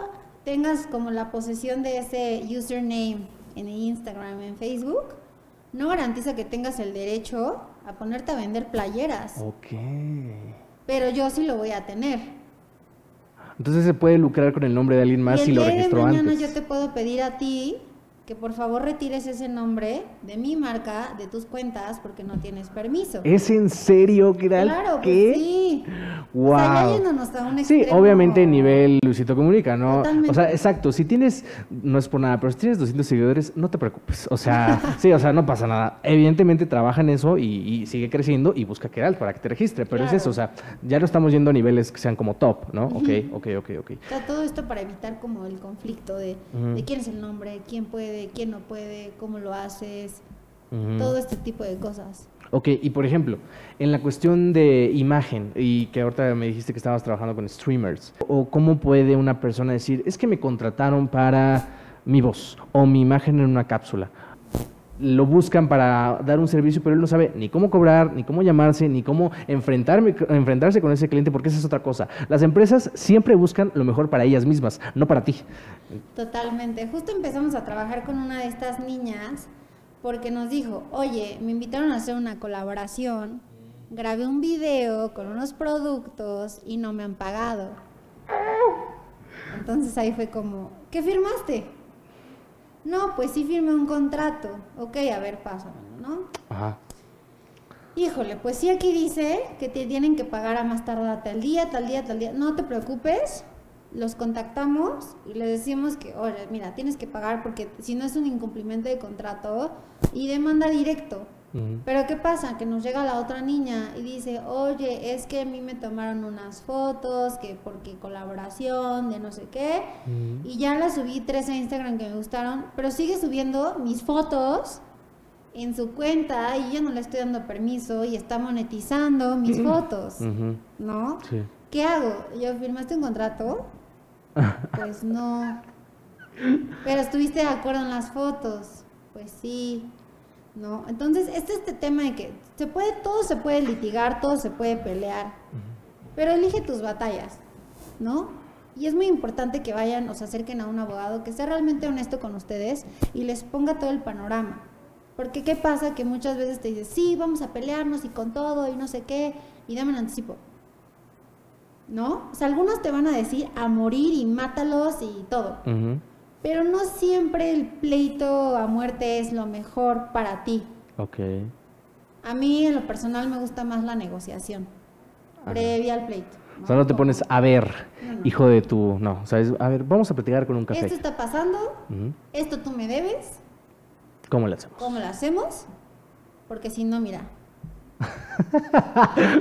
[0.49, 3.19] tengas como la posesión de ese username
[3.55, 5.13] en Instagram, en Facebook,
[5.73, 9.67] no garantiza que tengas el derecho a ponerte a vender playeras, Ok.
[10.87, 12.19] pero yo sí lo voy a tener.
[13.59, 15.75] Entonces se puede lucrar con el nombre de alguien más y si lo día de
[15.77, 16.39] registró mañana antes.
[16.39, 17.77] yo te puedo pedir a ti
[18.29, 22.69] que por favor retires ese nombre de mi marca, de tus cuentas, porque no tienes
[22.69, 23.21] permiso.
[23.23, 24.67] ¿Es en serio, Kiral?
[24.67, 25.83] Claro, pues sí.
[26.31, 26.53] Wow.
[26.53, 29.97] O sea, yéndonos a un Sí, extremo- obviamente nivel Luisito Comunica, ¿no?
[30.03, 30.29] Totalmente.
[30.29, 33.67] O sea, exacto, si tienes, no es por nada, pero si tienes 200 seguidores, no
[33.71, 34.27] te preocupes.
[34.29, 35.99] O sea, sí, o sea, no pasa nada.
[36.03, 39.87] Evidentemente trabaja en eso y, y sigue creciendo y busca Keral para que te registre,
[39.87, 40.51] pero es eso, o sea,
[40.83, 42.85] ya no estamos yendo a niveles que sean como top, ¿no?
[42.89, 43.91] Ok, ok, ok, ok.
[44.05, 46.35] O sea, todo esto para evitar como el conflicto de,
[46.75, 50.21] de quién es el nombre, quién puede, quién no puede, cómo lo haces,
[50.97, 52.29] todo este tipo de cosas.
[52.51, 53.37] Ok, y por ejemplo,
[53.79, 58.13] en la cuestión de imagen, y que ahorita me dijiste que estabas trabajando con streamers,
[58.27, 63.01] o cómo puede una persona decir, es que me contrataron para mi voz o mi
[63.01, 64.09] imagen en una cápsula.
[64.99, 68.41] Lo buscan para dar un servicio, pero él no sabe ni cómo cobrar, ni cómo
[68.41, 72.09] llamarse, ni cómo enfrentarme, enfrentarse con ese cliente, porque esa es otra cosa.
[72.27, 75.35] Las empresas siempre buscan lo mejor para ellas mismas, no para ti.
[76.15, 76.87] Totalmente.
[76.87, 79.47] Justo empezamos a trabajar con una de estas niñas
[80.01, 83.41] porque nos dijo, oye, me invitaron a hacer una colaboración,
[83.89, 87.69] grabé un video con unos productos y no me han pagado.
[89.57, 91.78] Entonces ahí fue como, ¿qué firmaste?
[92.83, 94.59] No, pues sí firmé un contrato.
[94.77, 96.19] Ok, a ver, pásamelo, ¿no?
[96.49, 96.77] Ajá.
[97.95, 101.69] Híjole, pues sí aquí dice que te tienen que pagar a más tardar tal día,
[101.69, 102.31] tal día, tal día.
[102.31, 103.43] No te preocupes,
[103.91, 108.15] los contactamos y les decimos que, oye, mira, tienes que pagar porque si no es
[108.15, 109.71] un incumplimiento de contrato
[110.13, 111.27] y demanda directo.
[111.83, 112.57] Pero ¿qué pasa?
[112.57, 116.23] Que nos llega la otra niña y dice, oye, es que a mí me tomaron
[116.23, 119.83] unas fotos, que porque colaboración, de no sé qué,
[120.43, 124.81] y ya las subí tres a Instagram que me gustaron, pero sigue subiendo mis fotos
[125.55, 130.19] en su cuenta y yo no le estoy dando permiso y está monetizando mis fotos.
[130.77, 131.17] ¿no?
[131.29, 131.43] Sí.
[131.71, 132.25] ¿Qué hago?
[132.39, 133.65] ¿Yo firmaste un contrato?
[134.75, 135.61] Pues no.
[136.83, 138.83] Pero estuviste de acuerdo en las fotos.
[139.11, 139.83] Pues sí.
[140.55, 140.85] ¿No?
[140.87, 144.49] Entonces, este es este tema de que se puede, todo se puede litigar, todo se
[144.49, 145.33] puede pelear.
[146.15, 147.39] Pero elige tus batallas,
[147.99, 148.29] ¿no?
[148.75, 151.87] Y es muy importante que vayan o se acerquen a un abogado que sea realmente
[151.87, 154.63] honesto con ustedes y les ponga todo el panorama.
[155.15, 155.95] Porque ¿qué pasa?
[155.95, 159.01] Que muchas veces te dice, sí, vamos a pelearnos y con todo y no sé
[159.01, 159.35] qué,
[159.67, 160.37] y dame un anticipo.
[161.89, 162.29] ¿No?
[162.31, 165.57] O sea, algunos te van a decir a morir y mátalos y todo.
[166.41, 170.63] Pero no siempre el pleito a muerte es lo mejor para ti.
[170.97, 171.17] Ok.
[172.23, 174.67] A mí en lo personal me gusta más la negociación
[175.41, 175.51] Ajá.
[175.51, 176.37] previa al pleito.
[176.63, 178.19] O sea, no te pones a ver, No, no.
[178.25, 178.97] hijo de tu.
[178.99, 180.81] No, o sea, es, a ver, vamos a platicar con un café.
[180.81, 181.57] Esto está pasando,
[182.33, 183.39] esto tú me debes,
[184.27, 184.77] ¿Cómo le hacemos?
[184.77, 185.65] ¿cómo lo hacemos?
[186.49, 187.21] Porque si no, mira.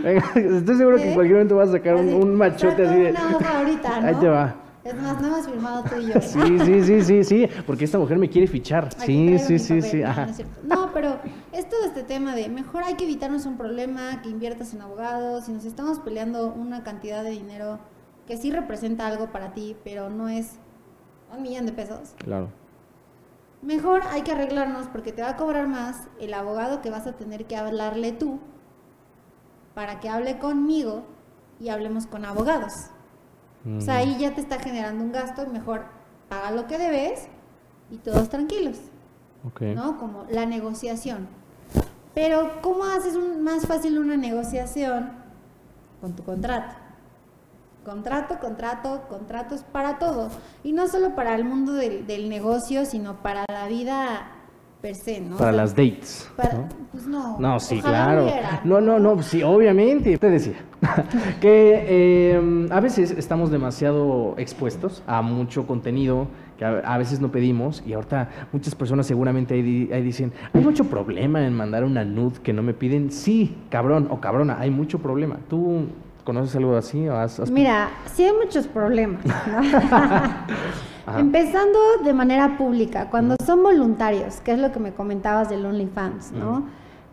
[0.03, 1.15] Venga, Estoy seguro que en ¿Eh?
[1.15, 3.11] cualquier momento vas a sacar un, así, un machote así de.
[3.11, 4.55] una hoja ahorita, Ahí te va.
[4.85, 6.21] Es más, no hemos firmado tú y yo.
[6.21, 8.87] Sí, sí, sí, sí, sí, porque esta mujer me quiere fichar.
[8.87, 10.35] Aquí Sí, sí, sí, papel.
[10.35, 10.45] sí.
[10.65, 10.87] No.
[10.87, 11.19] No, pero
[11.53, 15.45] es todo este tema de mejor hay que evitarnos un problema, que inviertas en abogados,
[15.47, 17.79] si nos estamos peleando una cantidad de dinero
[18.27, 20.53] que sí representa algo para ti, pero no es
[21.35, 22.15] un millón de pesos.
[22.19, 22.49] Claro.
[23.63, 27.13] Mejor hay que arreglarnos porque te va a cobrar más el abogado que vas a
[27.17, 28.39] tener que hablarle tú
[29.75, 31.05] para que hable conmigo
[31.59, 32.73] y hablemos con abogados.
[33.67, 35.85] O sea, ahí ya te está generando un gasto, mejor
[36.29, 37.29] paga lo que debes
[37.91, 38.79] y todos tranquilos.
[39.47, 39.61] Ok.
[39.75, 39.99] ¿no?
[39.99, 41.27] Como la negociación.
[42.15, 45.11] Pero, ¿cómo haces un- más fácil una negociación
[46.01, 46.75] con tu contrato?
[47.85, 50.31] Contrato, contrato, contratos para todo.
[50.63, 54.33] Y no solo para el mundo del, del negocio, sino para la vida
[54.81, 55.37] per se, ¿no?
[55.37, 56.31] Para O sea, las dates.
[56.37, 56.69] para- ¿no?
[56.93, 57.37] Pues no.
[57.39, 58.25] No, sí, claro.
[58.25, 58.61] hubiera.
[58.65, 60.17] No, no, no, sí, obviamente.
[60.19, 60.55] Te decía
[61.41, 67.85] que eh, a veces estamos demasiado expuestos a mucho contenido que a, veces no pedimos
[67.87, 72.41] y ahorita muchas personas seguramente ahí, ahí dicen, hay mucho problema en mandar una nude
[72.43, 73.13] que no me piden.
[73.13, 75.39] Sí, cabrón o cabrona, hay mucho problema.
[75.49, 75.87] ¿Tú
[76.25, 77.07] conoces algo así?
[77.09, 79.25] o has- has- Mira, sí hay muchos problemas.
[79.25, 79.33] ¿no?
[81.17, 86.33] Empezando de manera pública, cuando son voluntarios, que es lo que me comentabas del OnlyFans,
[86.33, 86.65] ¿no?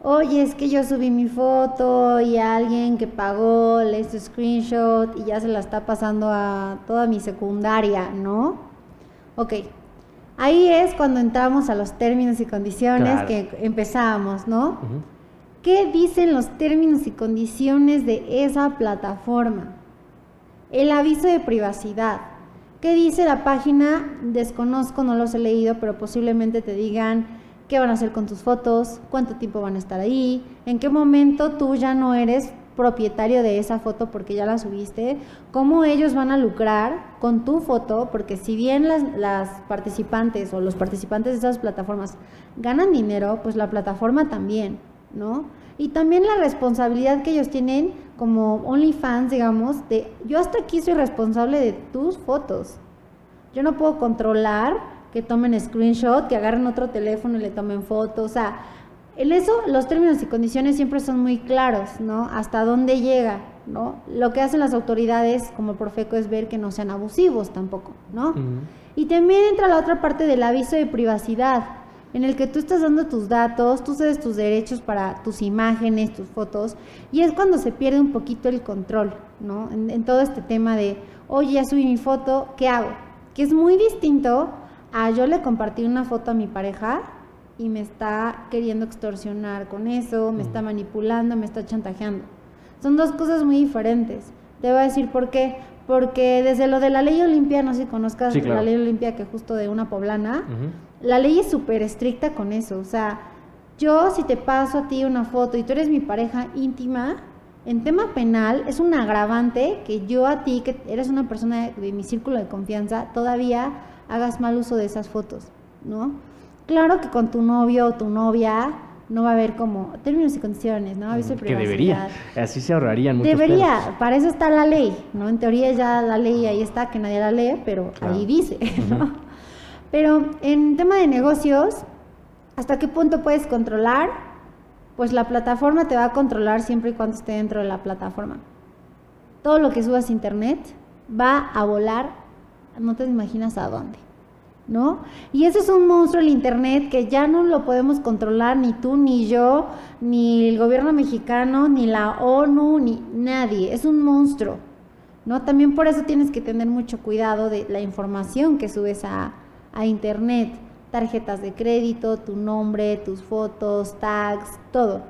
[0.03, 5.23] Oye, es que yo subí mi foto y alguien que pagó le hizo screenshot y
[5.25, 8.58] ya se la está pasando a toda mi secundaria, ¿no?
[9.36, 9.53] Ok.
[10.38, 13.27] Ahí es cuando entramos a los términos y condiciones Claro.
[13.27, 14.77] que empezamos, ¿no?
[15.63, 19.69] ¿Qué dicen los términos y condiciones de esa plataforma?
[20.71, 22.19] El aviso de privacidad.
[22.86, 24.15] ¿Qué dice la página?
[24.21, 27.26] Desconozco, no los he leído, pero posiblemente te digan
[27.67, 30.89] qué van a hacer con tus fotos, cuánto tiempo van a estar ahí, en qué
[30.89, 35.17] momento tú ya no eres propietario de esa foto porque ya la subiste,
[35.52, 40.62] cómo ellos van a lucrar con tu foto, porque si bien las, las participantes o
[40.62, 42.19] los participantes de esas plataformas
[42.56, 44.78] ganan dinero, pues la plataforma también,
[45.12, 45.45] ¿no?
[45.77, 50.93] Y también la responsabilidad que ellos tienen como OnlyFans, digamos, de yo hasta aquí soy
[50.93, 52.77] responsable de tus fotos.
[53.53, 54.77] Yo no puedo controlar
[55.11, 58.59] que tomen screenshot, que agarren otro teléfono y le tomen fotos, o sea,
[59.17, 62.27] en eso los términos y condiciones siempre son muy claros, ¿no?
[62.33, 64.01] Hasta dónde llega, ¿no?
[64.07, 68.33] Lo que hacen las autoridades como Profeco es ver que no sean abusivos tampoco, ¿no?
[68.97, 71.63] Y también entra la otra parte del aviso de privacidad,
[72.15, 76.13] en el que tú estás dando tus datos, tú cedes tus derechos para tus imágenes,
[76.13, 76.78] tus fotos,
[77.12, 79.69] y es cuando se pierde un poquito el control, ¿no?
[79.69, 80.97] En, en todo este tema de,
[81.28, 82.91] oye, ya subí mi foto, ¿qué hago?
[83.34, 84.49] Que es muy distinto
[84.93, 87.01] a yo le compartí una foto a mi pareja
[87.58, 92.23] y me está queriendo extorsionar con eso, me está manipulando, me está chantajeando.
[92.82, 94.32] Son dos cosas muy diferentes.
[94.62, 95.58] Te voy a decir por qué.
[95.88, 99.26] Porque desde lo de la ley Olimpia, no sé si conozcas la ley Olimpia que
[99.26, 100.43] justo de una poblana,
[101.02, 102.80] la ley es súper estricta con eso.
[102.80, 103.19] O sea,
[103.78, 107.17] yo si te paso a ti una foto y tú eres mi pareja íntima,
[107.65, 111.91] en tema penal es un agravante que yo a ti, que eres una persona de
[111.91, 113.71] mi círculo de confianza, todavía
[114.08, 115.48] hagas mal uso de esas fotos,
[115.84, 116.12] ¿no?
[116.67, 118.74] Claro que con tu novio o tu novia
[119.10, 121.12] no va a haber como términos y condiciones, ¿no?
[121.12, 125.30] Aviso que debería, así se ahorrarían muchos Debería, para eso está la ley, ¿no?
[125.30, 128.58] En teoría ya la ley ahí está, que nadie la lee, pero ahí dice,
[128.89, 129.13] ¿no?
[129.91, 131.84] Pero en tema de negocios,
[132.56, 134.10] ¿hasta qué punto puedes controlar?
[134.98, 138.38] Pues la plataforma te va a controlar siempre y cuando esté dentro de la plataforma.
[139.44, 140.60] Todo lo que subas a internet
[141.10, 142.10] va a volar,
[142.80, 144.05] no te imaginas a dónde.
[144.67, 144.99] ¿No?
[145.32, 148.97] Y ese es un monstruo el Internet que ya no lo podemos controlar ni tú,
[148.97, 149.67] ni yo,
[150.01, 153.73] ni el gobierno mexicano, ni la ONU, ni nadie.
[153.73, 154.58] Es un monstruo,
[155.25, 155.43] ¿no?
[155.43, 159.34] También por eso tienes que tener mucho cuidado de la información que subes a,
[159.73, 160.54] a Internet.
[160.91, 165.01] Tarjetas de crédito, tu nombre, tus fotos, tags, todo.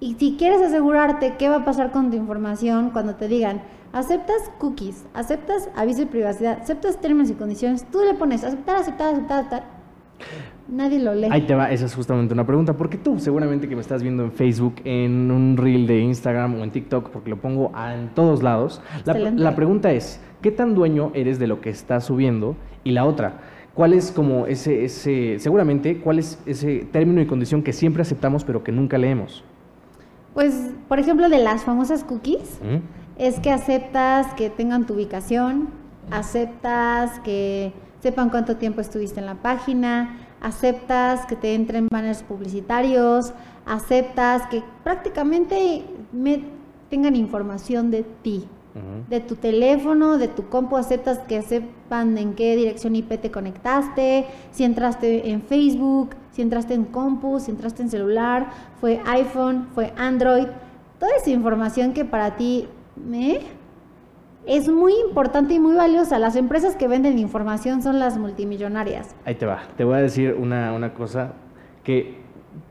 [0.00, 3.60] Y si quieres asegurarte qué va a pasar con tu información cuando te digan,
[3.92, 9.14] aceptas cookies, aceptas aviso de privacidad, aceptas términos y condiciones, tú le pones aceptar, aceptar,
[9.14, 9.80] aceptar, aceptar.
[10.68, 11.28] Nadie lo lee.
[11.30, 12.76] Ahí te va, esa es justamente una pregunta.
[12.76, 16.64] Porque tú, seguramente que me estás viendo en Facebook, en un reel de Instagram o
[16.64, 18.80] en TikTok, porque lo pongo en todos lados.
[19.04, 22.54] La, la, pregunta es, ¿qué tan dueño eres de lo que estás subiendo?
[22.84, 23.40] Y la otra,
[23.74, 28.44] ¿cuál es como ese, ese, seguramente, cuál es ese término y condición que siempre aceptamos
[28.44, 29.42] pero que nunca leemos?
[30.34, 32.60] Pues, por ejemplo, de las famosas cookies
[33.20, 35.68] es que aceptas que tengan tu ubicación,
[36.10, 43.34] aceptas que sepan cuánto tiempo estuviste en la página, aceptas que te entren banners publicitarios,
[43.66, 46.44] aceptas que prácticamente me
[46.88, 48.46] tengan información de ti,
[49.10, 54.24] de tu teléfono, de tu compu, aceptas que sepan en qué dirección IP te conectaste,
[54.50, 58.48] si entraste en Facebook, si entraste en compu, si entraste en celular,
[58.80, 60.46] fue iPhone, fue Android,
[60.98, 62.66] toda esa información que para ti
[63.12, 63.40] ¿Eh?
[64.46, 66.18] Es muy importante y muy valiosa.
[66.18, 69.14] Las empresas que venden información son las multimillonarias.
[69.24, 69.62] Ahí te va.
[69.76, 71.34] Te voy a decir una, una cosa
[71.84, 72.18] que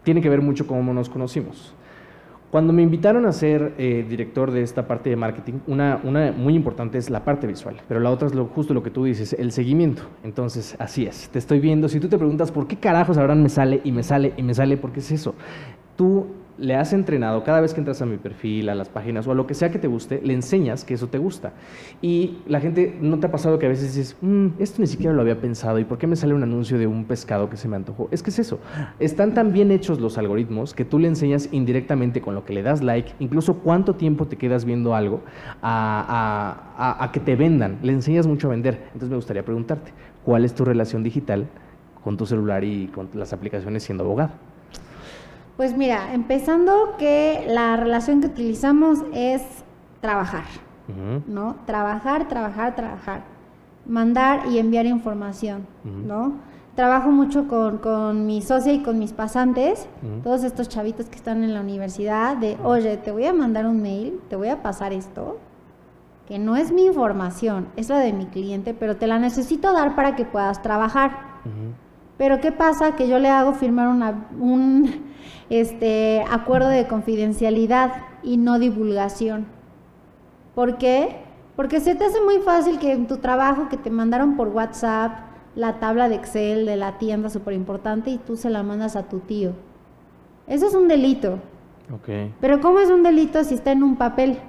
[0.03, 1.75] tiene que ver mucho con cómo nos conocimos.
[2.51, 6.55] Cuando me invitaron a ser eh, director de esta parte de marketing, una, una, muy
[6.55, 9.33] importante es la parte visual, pero la otra es lo, justo lo que tú dices,
[9.33, 10.01] el seguimiento.
[10.23, 11.87] Entonces, así es, te estoy viendo.
[11.87, 14.55] Si tú te preguntas por qué carajos ahora me sale y me sale y me
[14.55, 15.35] sale, ¿por qué es eso?
[15.95, 16.25] Tú
[16.59, 19.35] le has entrenado cada vez que entras a mi perfil, a las páginas o a
[19.35, 21.53] lo que sea que te guste, le enseñas que eso te gusta.
[22.01, 25.13] Y la gente, ¿no te ha pasado que a veces dices, mm, esto ni siquiera
[25.13, 27.67] lo había pensado y por qué me sale un anuncio de un pescado que se
[27.67, 28.09] me antojó?
[28.11, 28.59] Es que es eso.
[28.99, 32.61] Están tan bien hechos los algoritmos que tú le enseñas indirectamente con lo que le
[32.61, 35.21] das like, incluso cuánto tiempo te quedas viendo algo,
[35.61, 37.79] a, a que te vendan.
[37.81, 38.83] Le enseñas mucho a vender.
[38.87, 39.91] Entonces me gustaría preguntarte,
[40.23, 41.47] ¿cuál es tu relación digital
[42.03, 44.48] con tu celular y con las aplicaciones siendo abogado?
[45.59, 49.41] Pues mira, empezando que la relación que utilizamos es
[49.99, 50.45] trabajar,
[51.27, 51.57] ¿no?
[51.65, 53.23] Trabajar, trabajar, trabajar.
[53.85, 56.35] Mandar y enviar información, ¿no?
[56.75, 59.89] Trabajo mucho con, con, mi socia y con mis pasantes,
[60.23, 63.81] todos estos chavitos que están en la universidad, de, oye, te voy a mandar un
[63.81, 65.39] mail, te voy a pasar esto,
[66.25, 69.93] que no es mi información, es la de mi cliente, pero te la necesito dar
[69.93, 71.41] para que puedas trabajar.
[72.19, 72.97] Pero ¿qué pasa?
[72.97, 75.13] Que yo le hago firmar una, un,
[75.49, 79.47] este acuerdo de confidencialidad y no divulgación.
[80.53, 81.15] ¿Por qué?
[81.55, 85.17] Porque se te hace muy fácil que en tu trabajo que te mandaron por WhatsApp
[85.55, 89.03] la tabla de Excel de la tienda súper importante y tú se la mandas a
[89.03, 89.53] tu tío.
[90.45, 91.39] Eso es un delito.
[91.89, 92.33] Ok.
[92.41, 94.39] Pero ¿cómo es un delito si está en un papel?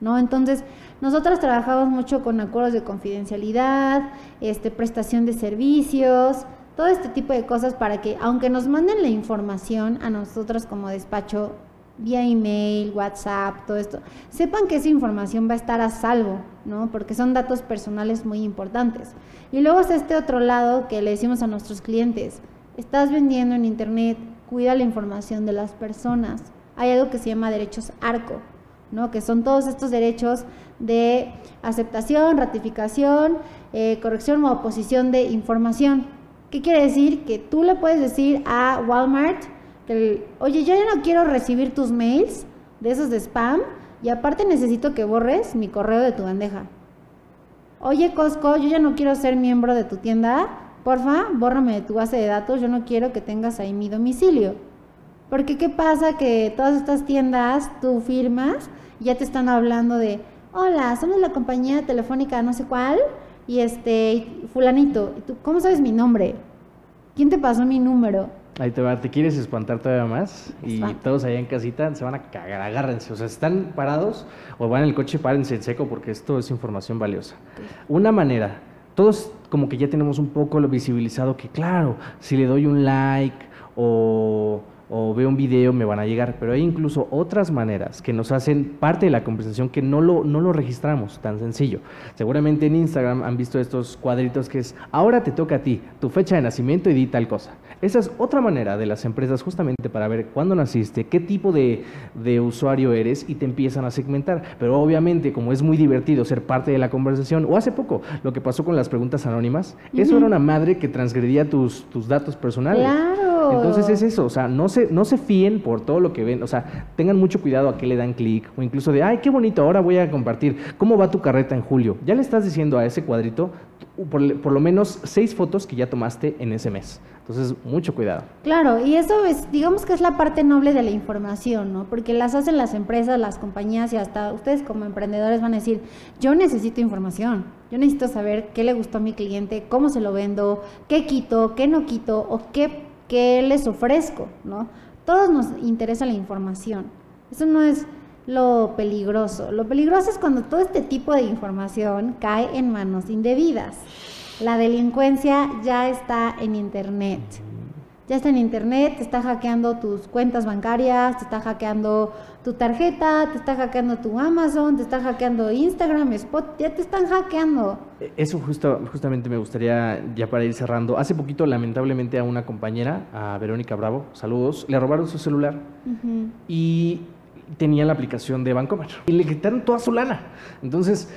[0.00, 0.18] ¿No?
[0.18, 0.64] Entonces,
[1.00, 6.44] nosotros trabajamos mucho con acuerdos de confidencialidad, este, prestación de servicios,
[6.76, 10.88] todo este tipo de cosas para que, aunque nos manden la información a nosotros como
[10.88, 11.52] despacho,
[11.98, 16.90] vía email, WhatsApp, todo esto, sepan que esa información va a estar a salvo, ¿no?
[16.90, 19.12] Porque son datos personales muy importantes.
[19.52, 22.40] Y luego está este otro lado que le decimos a nuestros clientes,
[22.76, 24.18] estás vendiendo en Internet,
[24.50, 26.42] cuida la información de las personas.
[26.76, 28.40] Hay algo que se llama derechos ARCO,
[28.90, 29.12] ¿no?
[29.12, 30.44] Que son todos estos derechos
[30.80, 31.32] de
[31.62, 33.38] aceptación, ratificación,
[33.72, 36.06] eh, corrección o oposición de información.
[36.54, 37.24] ¿Qué quiere decir?
[37.24, 39.42] Que tú le puedes decir a Walmart,
[39.88, 42.46] que, oye, yo ya no quiero recibir tus mails
[42.78, 43.60] de esos de spam
[44.04, 46.66] y aparte necesito que borres mi correo de tu bandeja.
[47.80, 50.46] Oye, Costco, yo ya no quiero ser miembro de tu tienda,
[50.84, 54.54] porfa, bórrame de tu base de datos, yo no quiero que tengas ahí mi domicilio.
[55.30, 60.20] Porque qué pasa que todas estas tiendas, tú firmas, ya te están hablando de,
[60.52, 63.00] hola, somos la compañía telefónica no sé cuál,
[63.46, 66.34] y este, fulanito, ¿tú, ¿cómo sabes mi nombre?
[67.14, 68.28] ¿Quién te pasó mi número?
[68.58, 72.14] Ahí te va, te quieres espantar todavía más y todos allá en casita se van
[72.14, 73.12] a cagar, agárrense.
[73.12, 74.26] O sea, están parados
[74.58, 77.34] o van en el coche, párense en seco porque esto es información valiosa.
[77.88, 78.60] Una manera,
[78.94, 82.84] todos como que ya tenemos un poco lo visibilizado que claro, si le doy un
[82.84, 83.36] like
[83.74, 88.12] o, o veo un video me van a llegar, pero hay incluso otras maneras que
[88.12, 91.80] nos hacen parte de la conversación que no lo, no lo registramos tan sencillo.
[92.14, 96.10] Seguramente en Instagram han visto estos cuadritos que es, ahora te toca a ti, tu
[96.10, 97.54] fecha de nacimiento y di tal cosa.
[97.82, 101.84] Esa es otra manera de las empresas justamente para ver cuándo naciste, qué tipo de,
[102.14, 104.42] de usuario eres y te empiezan a segmentar.
[104.58, 108.32] Pero obviamente como es muy divertido ser parte de la conversación, o hace poco lo
[108.32, 112.36] que pasó con las preguntas anónimas, eso era una madre que transgredía tus, tus datos
[112.36, 112.84] personales.
[112.84, 113.33] Claro.
[113.52, 116.42] Entonces es eso, o sea, no se, no se fíen por todo lo que ven,
[116.42, 119.30] o sea, tengan mucho cuidado a qué le dan clic, o incluso de, ay, qué
[119.30, 121.96] bonito, ahora voy a compartir, ¿cómo va tu carreta en julio?
[122.04, 123.50] Ya le estás diciendo a ese cuadrito
[124.10, 127.00] por, por lo menos seis fotos que ya tomaste en ese mes.
[127.26, 128.24] Entonces, mucho cuidado.
[128.42, 131.84] Claro, y eso es, digamos que es la parte noble de la información, ¿no?
[131.84, 135.80] Porque las hacen las empresas, las compañías y hasta ustedes como emprendedores van a decir,
[136.20, 140.12] yo necesito información, yo necesito saber qué le gustó a mi cliente, cómo se lo
[140.12, 142.82] vendo, qué quito, qué no quito o qué,
[143.14, 144.66] qué les ofrezco, ¿no?
[145.04, 146.86] Todos nos interesa la información.
[147.30, 147.86] Eso no es
[148.26, 149.52] lo peligroso.
[149.52, 153.76] Lo peligroso es cuando todo este tipo de información cae en manos indebidas.
[154.40, 157.20] La delincuencia ya está en Internet.
[158.06, 162.12] Ya está en Internet, te está hackeando tus cuentas bancarias, te está hackeando
[162.44, 167.06] tu tarjeta, te está hackeando tu Amazon, te está hackeando Instagram, Spot, ya te están
[167.06, 167.78] hackeando.
[168.00, 172.44] E- Eso justo, justamente me gustaría, ya para ir cerrando, hace poquito lamentablemente a una
[172.44, 175.54] compañera, a Verónica Bravo, saludos, le robaron su celular
[176.46, 177.00] y
[177.56, 180.20] tenía la aplicación de Bancomer y le quitaron toda su lana.
[180.62, 181.08] Entonces,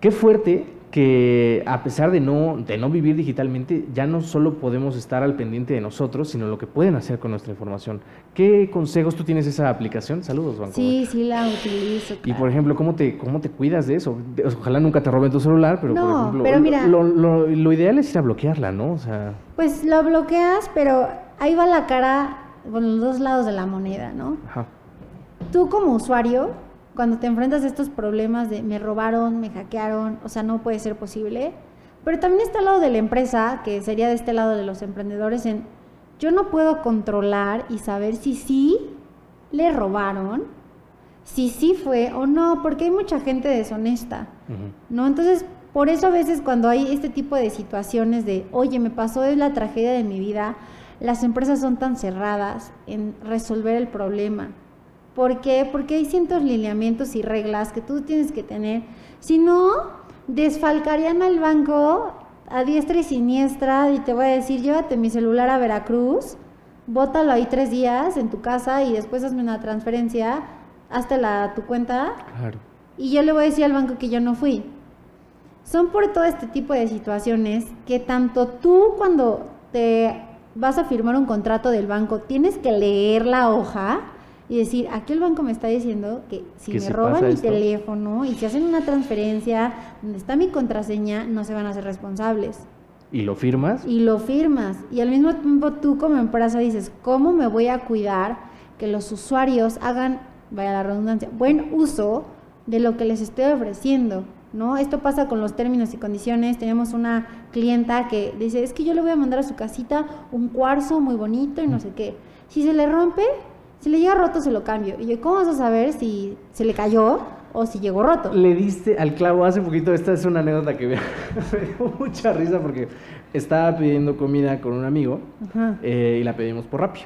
[0.00, 4.94] qué fuerte que a pesar de no, de no vivir digitalmente, ya no solo podemos
[4.96, 8.00] estar al pendiente de nosotros, sino lo que pueden hacer con nuestra información.
[8.32, 10.22] ¿Qué consejos tú tienes esa aplicación?
[10.22, 10.72] Saludos, Bancomer.
[10.76, 12.14] Sí, sí la utilizo.
[12.24, 14.16] Y por ejemplo, ¿cómo te, ¿cómo te cuidas de eso?
[14.36, 17.48] De- Ojalá nunca te roben tu celular, pero por No, ejemplo, pero mira- lo, lo-
[17.48, 18.92] lo ideal es ir a bloquearla, ¿no?
[18.92, 21.08] O sea, Pues lo bloqueas, pero
[21.40, 22.38] ahí va la cara,
[22.70, 24.36] bueno, los dos lados de la moneda, ¿no?
[24.46, 24.66] ajá.
[25.50, 26.50] Tú como usuario,
[26.94, 30.78] cuando te enfrentas a estos problemas de me robaron, me hackearon, o sea, no puede
[30.78, 31.52] ser posible.
[32.04, 34.82] Pero también está el lado de la empresa, que sería de este lado de los
[34.82, 35.64] emprendedores, en
[36.18, 38.78] yo no puedo controlar y saber si sí
[39.50, 40.44] le robaron,
[41.24, 44.28] si sí fue o no, porque hay mucha gente deshonesta.
[44.90, 45.06] ¿no?
[45.06, 49.24] Entonces, por eso a veces cuando hay este tipo de situaciones de, oye, me pasó
[49.24, 50.56] es la tragedia de mi vida,
[51.00, 54.50] las empresas son tan cerradas en resolver el problema.
[55.14, 55.68] ¿Por qué?
[55.70, 58.82] Porque hay ciertos lineamientos y reglas que tú tienes que tener.
[59.20, 59.70] Si no,
[60.26, 62.12] desfalcarían al banco
[62.48, 66.36] a diestra y siniestra y te voy a decir, llévate mi celular a Veracruz,
[66.86, 70.42] bótalo ahí tres días en tu casa y después hazme una transferencia,
[70.90, 72.58] hazte la tu cuenta Claro.
[72.98, 74.64] y yo le voy a decir al banco que yo no fui.
[75.64, 80.20] Son por todo este tipo de situaciones que tanto tú cuando te
[80.54, 84.00] vas a firmar un contrato del banco tienes que leer la hoja
[84.48, 87.48] y decir, aquí el banco me está diciendo que si me si roban mi esto.
[87.48, 91.84] teléfono y si hacen una transferencia donde está mi contraseña, no se van a hacer
[91.84, 92.58] responsables
[93.10, 93.84] ¿Y lo firmas?
[93.86, 94.76] y lo firmas.
[94.90, 98.38] Y al mismo tiempo tú como empresa dices, ¿cómo me voy a cuidar
[98.78, 102.24] que los usuarios hagan, vaya la redundancia, buen uso
[102.66, 104.24] de lo que les estoy ofreciendo?
[104.52, 104.76] ¿No?
[104.76, 106.58] Esto pasa con los términos y condiciones.
[106.58, 110.06] Tenemos una clienta que dice, es que yo le voy a mandar a su casita
[110.30, 112.14] un cuarzo muy bonito y no sé qué.
[112.48, 113.22] Si se le rompe,
[113.84, 114.96] Si le llega roto, se lo cambio.
[114.98, 117.20] Y yo, ¿cómo vas a saber si se le cayó
[117.52, 118.32] o si llegó roto?
[118.32, 122.60] Le diste al clavo hace poquito, esta es una anécdota que me, dio mucha risa
[122.60, 122.88] porque
[123.34, 125.20] estaba pidiendo comida con un amigo
[125.82, 127.00] eh, y la pedimos por Rappi.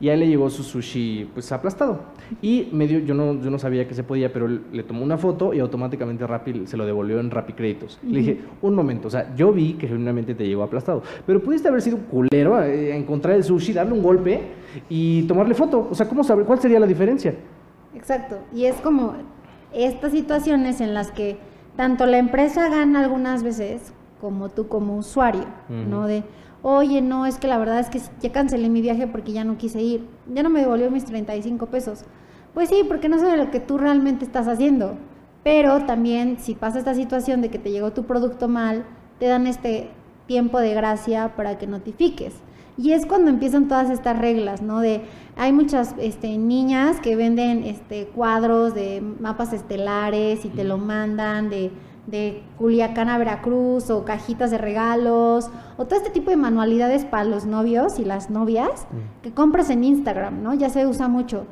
[0.00, 2.00] Y a él le llegó su sushi pues aplastado.
[2.40, 5.04] Y me dio, yo no, yo no sabía que se podía, pero él- le tomó
[5.04, 7.98] una foto y automáticamente Rappi se lo devolvió en Rappi Créditos.
[8.02, 11.68] Le dije, un momento, o sea, yo vi que genuinamente te llegó aplastado, pero pudiste
[11.68, 14.40] haber sido un culero, eh, encontrar el sushi, darle un golpe
[14.88, 15.88] y tomarle foto.
[15.90, 17.34] O sea, ¿cómo saber cuál sería la diferencia?
[17.94, 18.38] Exacto.
[18.54, 19.14] Y es como
[19.74, 21.36] estas situaciones en las que
[21.76, 26.06] tanto la empresa gana algunas veces como tú como usuario, ¿no?
[26.06, 26.22] De,
[26.62, 29.56] oye, no, es que la verdad es que ya cancelé mi viaje porque ya no
[29.56, 30.06] quise ir.
[30.32, 32.04] Ya no me devolvió mis 35 pesos.
[32.54, 34.96] Pues sí, porque no sabe lo que tú realmente estás haciendo.
[35.42, 38.84] Pero también si pasa esta situación de que te llegó tu producto mal,
[39.18, 39.90] te dan este
[40.26, 42.34] tiempo de gracia para que notifiques.
[42.76, 44.80] Y es cuando empiezan todas estas reglas, ¿no?
[44.80, 45.02] De
[45.36, 51.50] hay muchas este, niñas que venden este, cuadros de mapas estelares y te lo mandan
[51.50, 51.70] de,
[52.10, 57.24] de Culiacán a Veracruz o cajitas de regalos o todo este tipo de manualidades para
[57.24, 58.86] los novios y las novias
[59.22, 60.54] que compras en Instagram, ¿no?
[60.54, 61.44] Ya se usa mucho.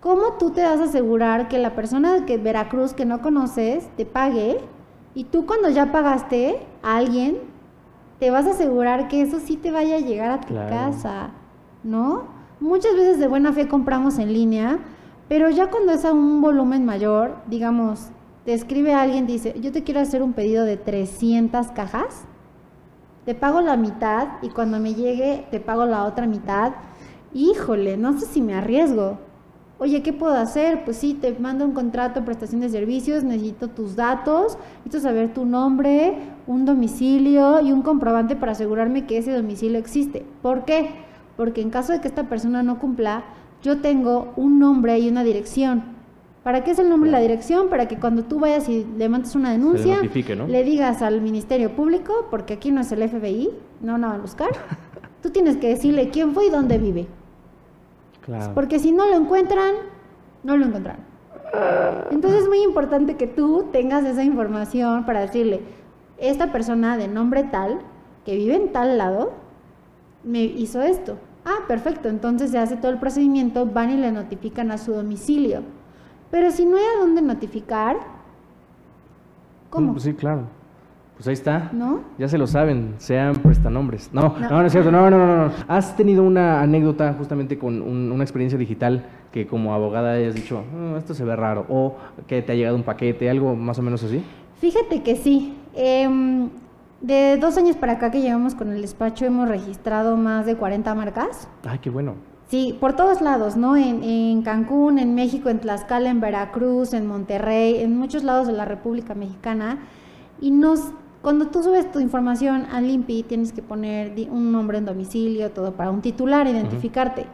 [0.00, 4.04] ¿Cómo tú te vas a asegurar que la persona que Veracruz que no conoces te
[4.06, 4.58] pague
[5.14, 7.38] y tú cuando ya pagaste a alguien
[8.18, 10.70] te vas a asegurar que eso sí te vaya a llegar a tu Claro.
[10.70, 11.30] casa,
[11.82, 12.24] ¿no?
[12.60, 14.78] Muchas veces de buena fe compramos en línea,
[15.28, 18.10] pero ya cuando es a un volumen mayor, digamos,
[18.44, 22.24] te escribe alguien, dice, yo te quiero hacer un pedido de 300 cajas,
[23.24, 26.72] te pago la mitad y cuando me llegue te pago la otra mitad.
[27.32, 29.18] Híjole, no sé si me arriesgo.
[29.78, 30.84] Oye, ¿qué puedo hacer?
[30.84, 35.44] Pues sí, te mando un contrato prestación de servicios, necesito tus datos, necesito saber tu
[35.44, 40.24] nombre, un domicilio y un comprobante para asegurarme que ese domicilio existe.
[40.42, 40.90] ¿Por qué?
[41.36, 43.24] Porque en caso de que esta persona no cumpla,
[43.62, 45.91] yo tengo un nombre y una dirección.
[46.42, 47.68] ¿Para qué es el nombre y la dirección?
[47.68, 50.48] Para que cuando tú vayas y levantes una denuncia, notifique, ¿no?
[50.48, 54.48] le digas al Ministerio Público, porque aquí no es el FBI, no van a buscar,
[55.22, 57.06] tú tienes que decirle quién fue y dónde vive.
[58.24, 58.54] Claro.
[58.54, 59.74] Porque si no lo encuentran,
[60.42, 61.12] no lo encontraron.
[62.10, 65.60] Entonces es muy importante que tú tengas esa información para decirle,
[66.18, 67.80] esta persona de nombre tal,
[68.24, 69.32] que vive en tal lado,
[70.24, 71.18] me hizo esto.
[71.44, 75.62] Ah, perfecto, entonces se hace todo el procedimiento, van y le notifican a su domicilio.
[76.32, 77.96] Pero si no hay a dónde notificar,
[79.70, 79.92] ¿cómo?
[79.92, 80.42] Mm, Sí, claro.
[81.14, 81.68] Pues ahí está.
[81.72, 82.00] ¿No?
[82.18, 84.10] Ya se lo saben, sean prestanombres.
[84.12, 84.48] No, No.
[84.48, 84.90] no, no, es cierto.
[84.90, 85.52] No, no, no, no.
[85.68, 90.64] ¿Has tenido una anécdota justamente con un- una experiencia digital que como abogada hayas dicho,
[90.74, 91.66] "Mm, esto se ve raro?
[91.68, 94.24] O que te ha llegado un paquete, algo más o menos así.
[94.58, 95.54] Fíjate que sí.
[95.74, 96.48] Em,
[97.02, 100.94] de dos años para acá que llevamos con el despacho hemos registrado más de 40
[100.94, 101.46] marcas.
[101.64, 102.14] Ay, qué bueno.
[102.52, 103.78] Sí, por todos lados, ¿no?
[103.78, 108.52] En, en Cancún, en México, en Tlaxcala, en Veracruz, en Monterrey, en muchos lados de
[108.52, 109.78] la República Mexicana.
[110.38, 110.92] Y nos,
[111.22, 115.72] cuando tú subes tu información al INPI, tienes que poner un nombre en domicilio, todo
[115.72, 117.24] para un titular, identificarte.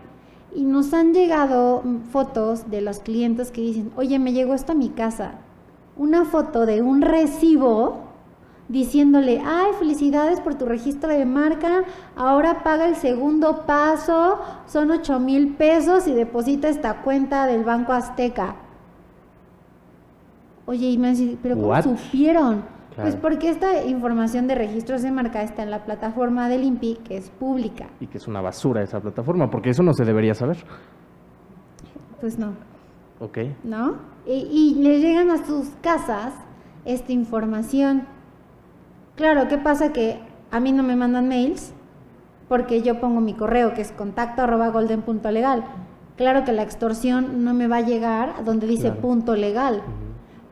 [0.55, 4.77] Y nos han llegado fotos de los clientes que dicen, oye, me llegó esto a
[4.77, 5.33] mi casa.
[5.97, 8.08] Una foto de un recibo
[8.69, 11.85] diciéndole, ay, felicidades por tu registro de marca,
[12.17, 17.93] ahora paga el segundo paso, son 8 mil pesos y deposita esta cuenta del Banco
[17.93, 18.57] Azteca.
[20.67, 21.85] Oye, y me dice, pero ¿cómo What?
[21.85, 22.63] supieron?
[22.95, 27.17] Pues porque esta información de registros de marca está en la plataforma del INPI, que
[27.17, 27.87] es pública.
[28.01, 30.57] Y que es una basura esa plataforma, porque eso no se debería saber.
[32.21, 32.55] Pues no.
[33.21, 33.39] Ok.
[33.63, 33.99] ¿no?
[34.27, 36.35] Y, y le llegan a sus casas
[36.85, 38.03] esta información.
[39.19, 39.93] Claro, ¿qué pasa?
[39.93, 40.21] Que
[40.53, 41.73] a mí no me mandan mails
[42.49, 45.65] porque yo pongo mi correo que es contacto arroba golden punto legal.
[46.17, 49.01] Claro que la extorsión no me va a llegar a donde dice Claro.
[49.01, 49.83] punto legal.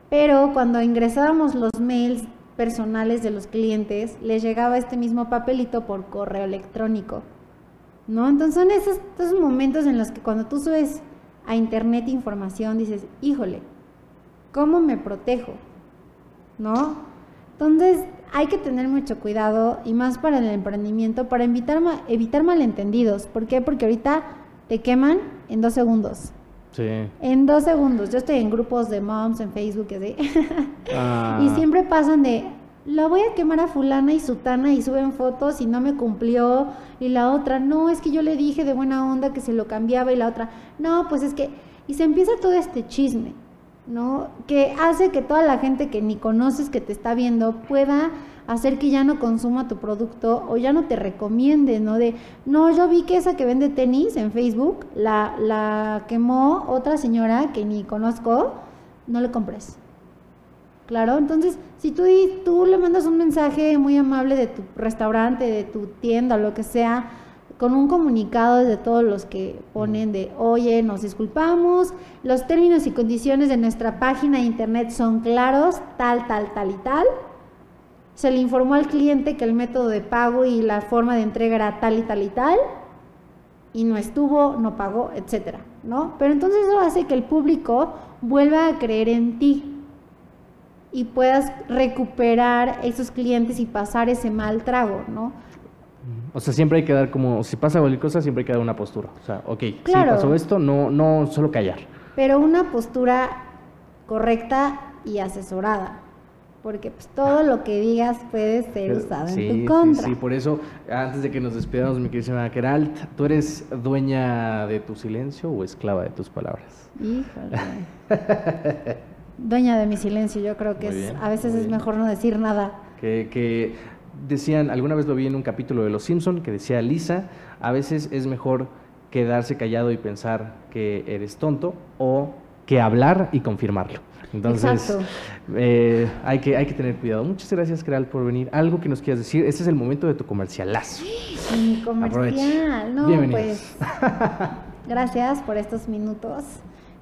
[0.09, 2.25] Pero cuando ingresábamos los mails
[2.57, 7.23] personales de los clientes, les llegaba este mismo papelito por correo electrónico.
[8.05, 8.27] ¿No?
[8.27, 11.01] Entonces son esos, esos momentos en los que cuando tú subes
[11.45, 13.61] a internet información dices, híjole,
[14.51, 15.53] ¿cómo me protejo?
[16.57, 16.97] ¿No?
[17.53, 18.03] Entonces
[18.33, 23.27] hay que tener mucho cuidado y más para el emprendimiento, para evitar, evitar malentendidos.
[23.27, 23.61] ¿Por qué?
[23.61, 24.23] Porque ahorita
[24.67, 25.19] te queman
[25.49, 26.31] en dos segundos.
[26.71, 26.87] Sí.
[27.21, 28.09] En dos segundos.
[28.11, 30.15] Yo estoy en grupos de moms en Facebook y así.
[30.93, 32.45] Ah, Y siempre pasan de,
[32.85, 36.67] la voy a quemar a fulana y sutana y suben fotos y no me cumplió.
[36.99, 39.67] Y la otra, no, es que yo le dije de buena onda que se lo
[39.67, 40.49] cambiaba y la otra,
[40.79, 41.49] no, pues es que...
[41.89, 43.33] Y se empieza todo este chisme,
[43.87, 44.27] ¿no?
[44.45, 48.11] Que hace que toda la gente que ni conoces que te está viendo pueda
[48.47, 51.97] hacer que ya no consuma tu producto o ya no te recomiende, ¿no?
[51.97, 52.15] De,
[52.45, 57.51] no, yo vi que esa que vende tenis en Facebook la, la quemó otra señora
[57.53, 58.53] que ni conozco,
[59.05, 59.77] no le compres.
[60.87, 62.03] Claro, entonces si tú,
[62.45, 66.63] tú le mandas un mensaje muy amable de tu restaurante, de tu tienda, lo que
[66.63, 67.09] sea,
[67.57, 71.93] con un comunicado de todos los que ponen de, oye, nos disculpamos,
[72.23, 76.77] los términos y condiciones de nuestra página de internet son claros, tal, tal, tal y
[76.77, 77.05] tal.
[78.13, 81.55] Se le informó al cliente que el método de pago y la forma de entrega
[81.55, 82.57] era tal y tal y tal,
[83.73, 86.13] y no estuvo, no pagó, etcétera, ¿no?
[86.19, 89.83] Pero entonces eso hace que el público vuelva a creer en ti
[90.91, 95.31] y puedas recuperar esos clientes y pasar ese mal trago, ¿no?
[96.33, 98.61] O sea, siempre hay que dar como, si pasa cualquier cosa, siempre hay que dar
[98.61, 99.09] una postura.
[99.21, 101.79] O sea, ok, si pasó esto, no, no solo callar.
[102.15, 103.29] Pero una postura
[104.05, 106.01] correcta y asesorada.
[106.63, 110.03] Porque pues, todo lo que digas puede ser usado en tu contra.
[110.03, 110.59] Sí, sí, por eso,
[110.91, 115.63] antes de que nos despidamos, mi querida Keralt, ¿tú eres dueña de tu silencio o
[115.63, 116.89] esclava de tus palabras?
[116.99, 117.57] Híjole.
[119.37, 122.71] dueña de mi silencio, yo creo que a veces es mejor no decir nada.
[122.99, 123.75] Que, que
[124.27, 127.71] decían, alguna vez lo vi en un capítulo de Los Simpson que decía Lisa, a
[127.71, 128.67] veces es mejor
[129.11, 132.33] quedarse callado y pensar que eres tonto o
[132.65, 133.99] que hablar y confirmarlo.
[134.33, 134.97] Entonces,
[135.55, 137.23] eh, hay, que, hay que tener cuidado.
[137.23, 138.49] Muchas gracias, Creal, por venir.
[138.51, 139.45] Algo que nos quieras decir.
[139.45, 141.05] Este es el momento de tu comercialazo.
[141.55, 143.77] Mi comercial, no, pues.
[144.87, 146.43] gracias por estos minutos.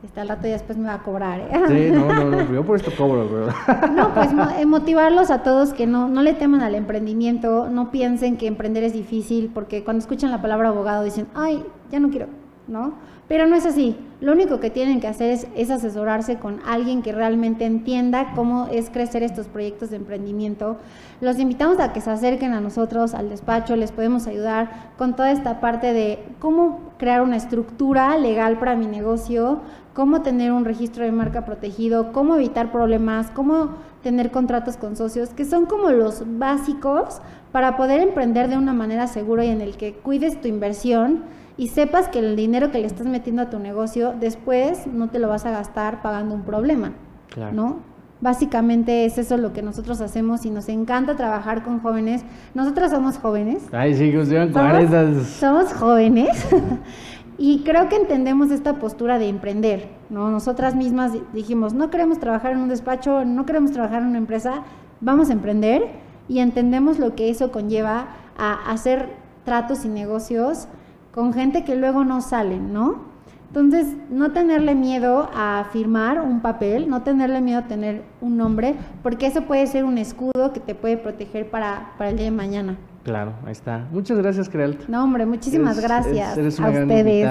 [0.06, 1.39] Está al rato y después me va a cobrar.
[1.39, 1.49] ¿eh?
[1.68, 3.47] Sí, no, no, no, yo por esto cobro, bro.
[3.91, 4.30] No, pues
[4.60, 8.84] eh, motivarlos a todos que no, no le teman al emprendimiento, no piensen que emprender
[8.84, 12.28] es difícil, porque cuando escuchan la palabra abogado dicen, ay, ya no quiero,
[12.68, 12.93] ¿no?
[13.28, 13.97] Pero no es así.
[14.22, 18.91] Lo único que tienen que hacer es, asesorarse con alguien que realmente entienda cómo es
[18.91, 20.78] crecer estos proyectos de emprendimiento.
[21.22, 25.32] Los invitamos a que se acerquen a nosotros, al despacho, les podemos ayudar con toda
[25.32, 29.62] esta parte de cómo crear una estructura legal para mi negocio,
[29.96, 33.70] cómo tener un registro de marca protegido, cómo evitar problemas, cómo
[34.04, 37.22] tener contratos con socios, que son como los básicos
[37.54, 41.24] para poder emprender de una manera segura y en el que cuides tu inversión
[41.56, 45.20] y sepas que el dinero que le estás metiendo a tu negocio después no te
[45.20, 46.91] lo vas a gastar pagando un problema,
[47.54, 47.80] ¿no?
[48.20, 52.24] Básicamente es eso lo que nosotros hacemos y nos encanta trabajar con jóvenes.
[52.54, 53.64] Nosotros somos jóvenes.
[53.72, 56.48] Ay, sí, que somos, somos jóvenes
[57.38, 60.32] y creo que entendemos esta postura de emprender, ¿no?
[60.32, 64.64] Nosotras mismas dijimos, no queremos trabajar en un despacho, no queremos trabajar en una empresa,
[65.02, 65.84] vamos a emprender
[66.30, 68.08] y entendemos lo que eso conlleva
[68.38, 69.10] a hacer
[69.44, 70.68] tratos y negocios
[71.12, 73.16] con gente que luego no salen, ¿no?
[73.48, 78.76] Entonces, no tenerle miedo a firmar un papel, no tenerle miedo a tener un nombre,
[79.02, 82.32] porque eso puede ser un escudo que te puede proteger para, para el día de
[82.32, 82.78] mañana.
[83.06, 83.86] Claro, ahí está.
[83.91, 84.88] Muchas gracias, Crealt.
[84.88, 87.30] No, hombre, muchísimas gracias a ustedes.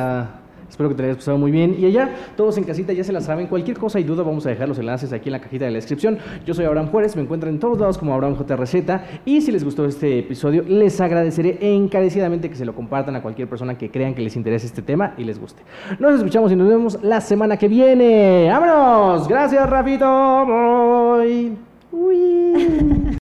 [0.71, 1.77] Espero que te hayas pasado muy bien.
[1.79, 3.49] Y allá, todos en casita ya se la saben.
[3.49, 5.77] Cualquier cosa y duda, vamos a dejar los enlaces aquí en la cajita de la
[5.77, 6.19] descripción.
[6.47, 8.75] Yo soy Abraham Juárez, me encuentran en todos lados como Abraham JRZ.
[9.25, 13.49] Y si les gustó este episodio, les agradeceré encarecidamente que se lo compartan a cualquier
[13.49, 15.63] persona que crean que les interese este tema y les guste.
[15.99, 18.49] Nos escuchamos y nos vemos la semana que viene.
[18.49, 19.29] ¡Vámonos!
[19.29, 20.45] Gracias, Rafito.
[21.93, 23.17] Uy.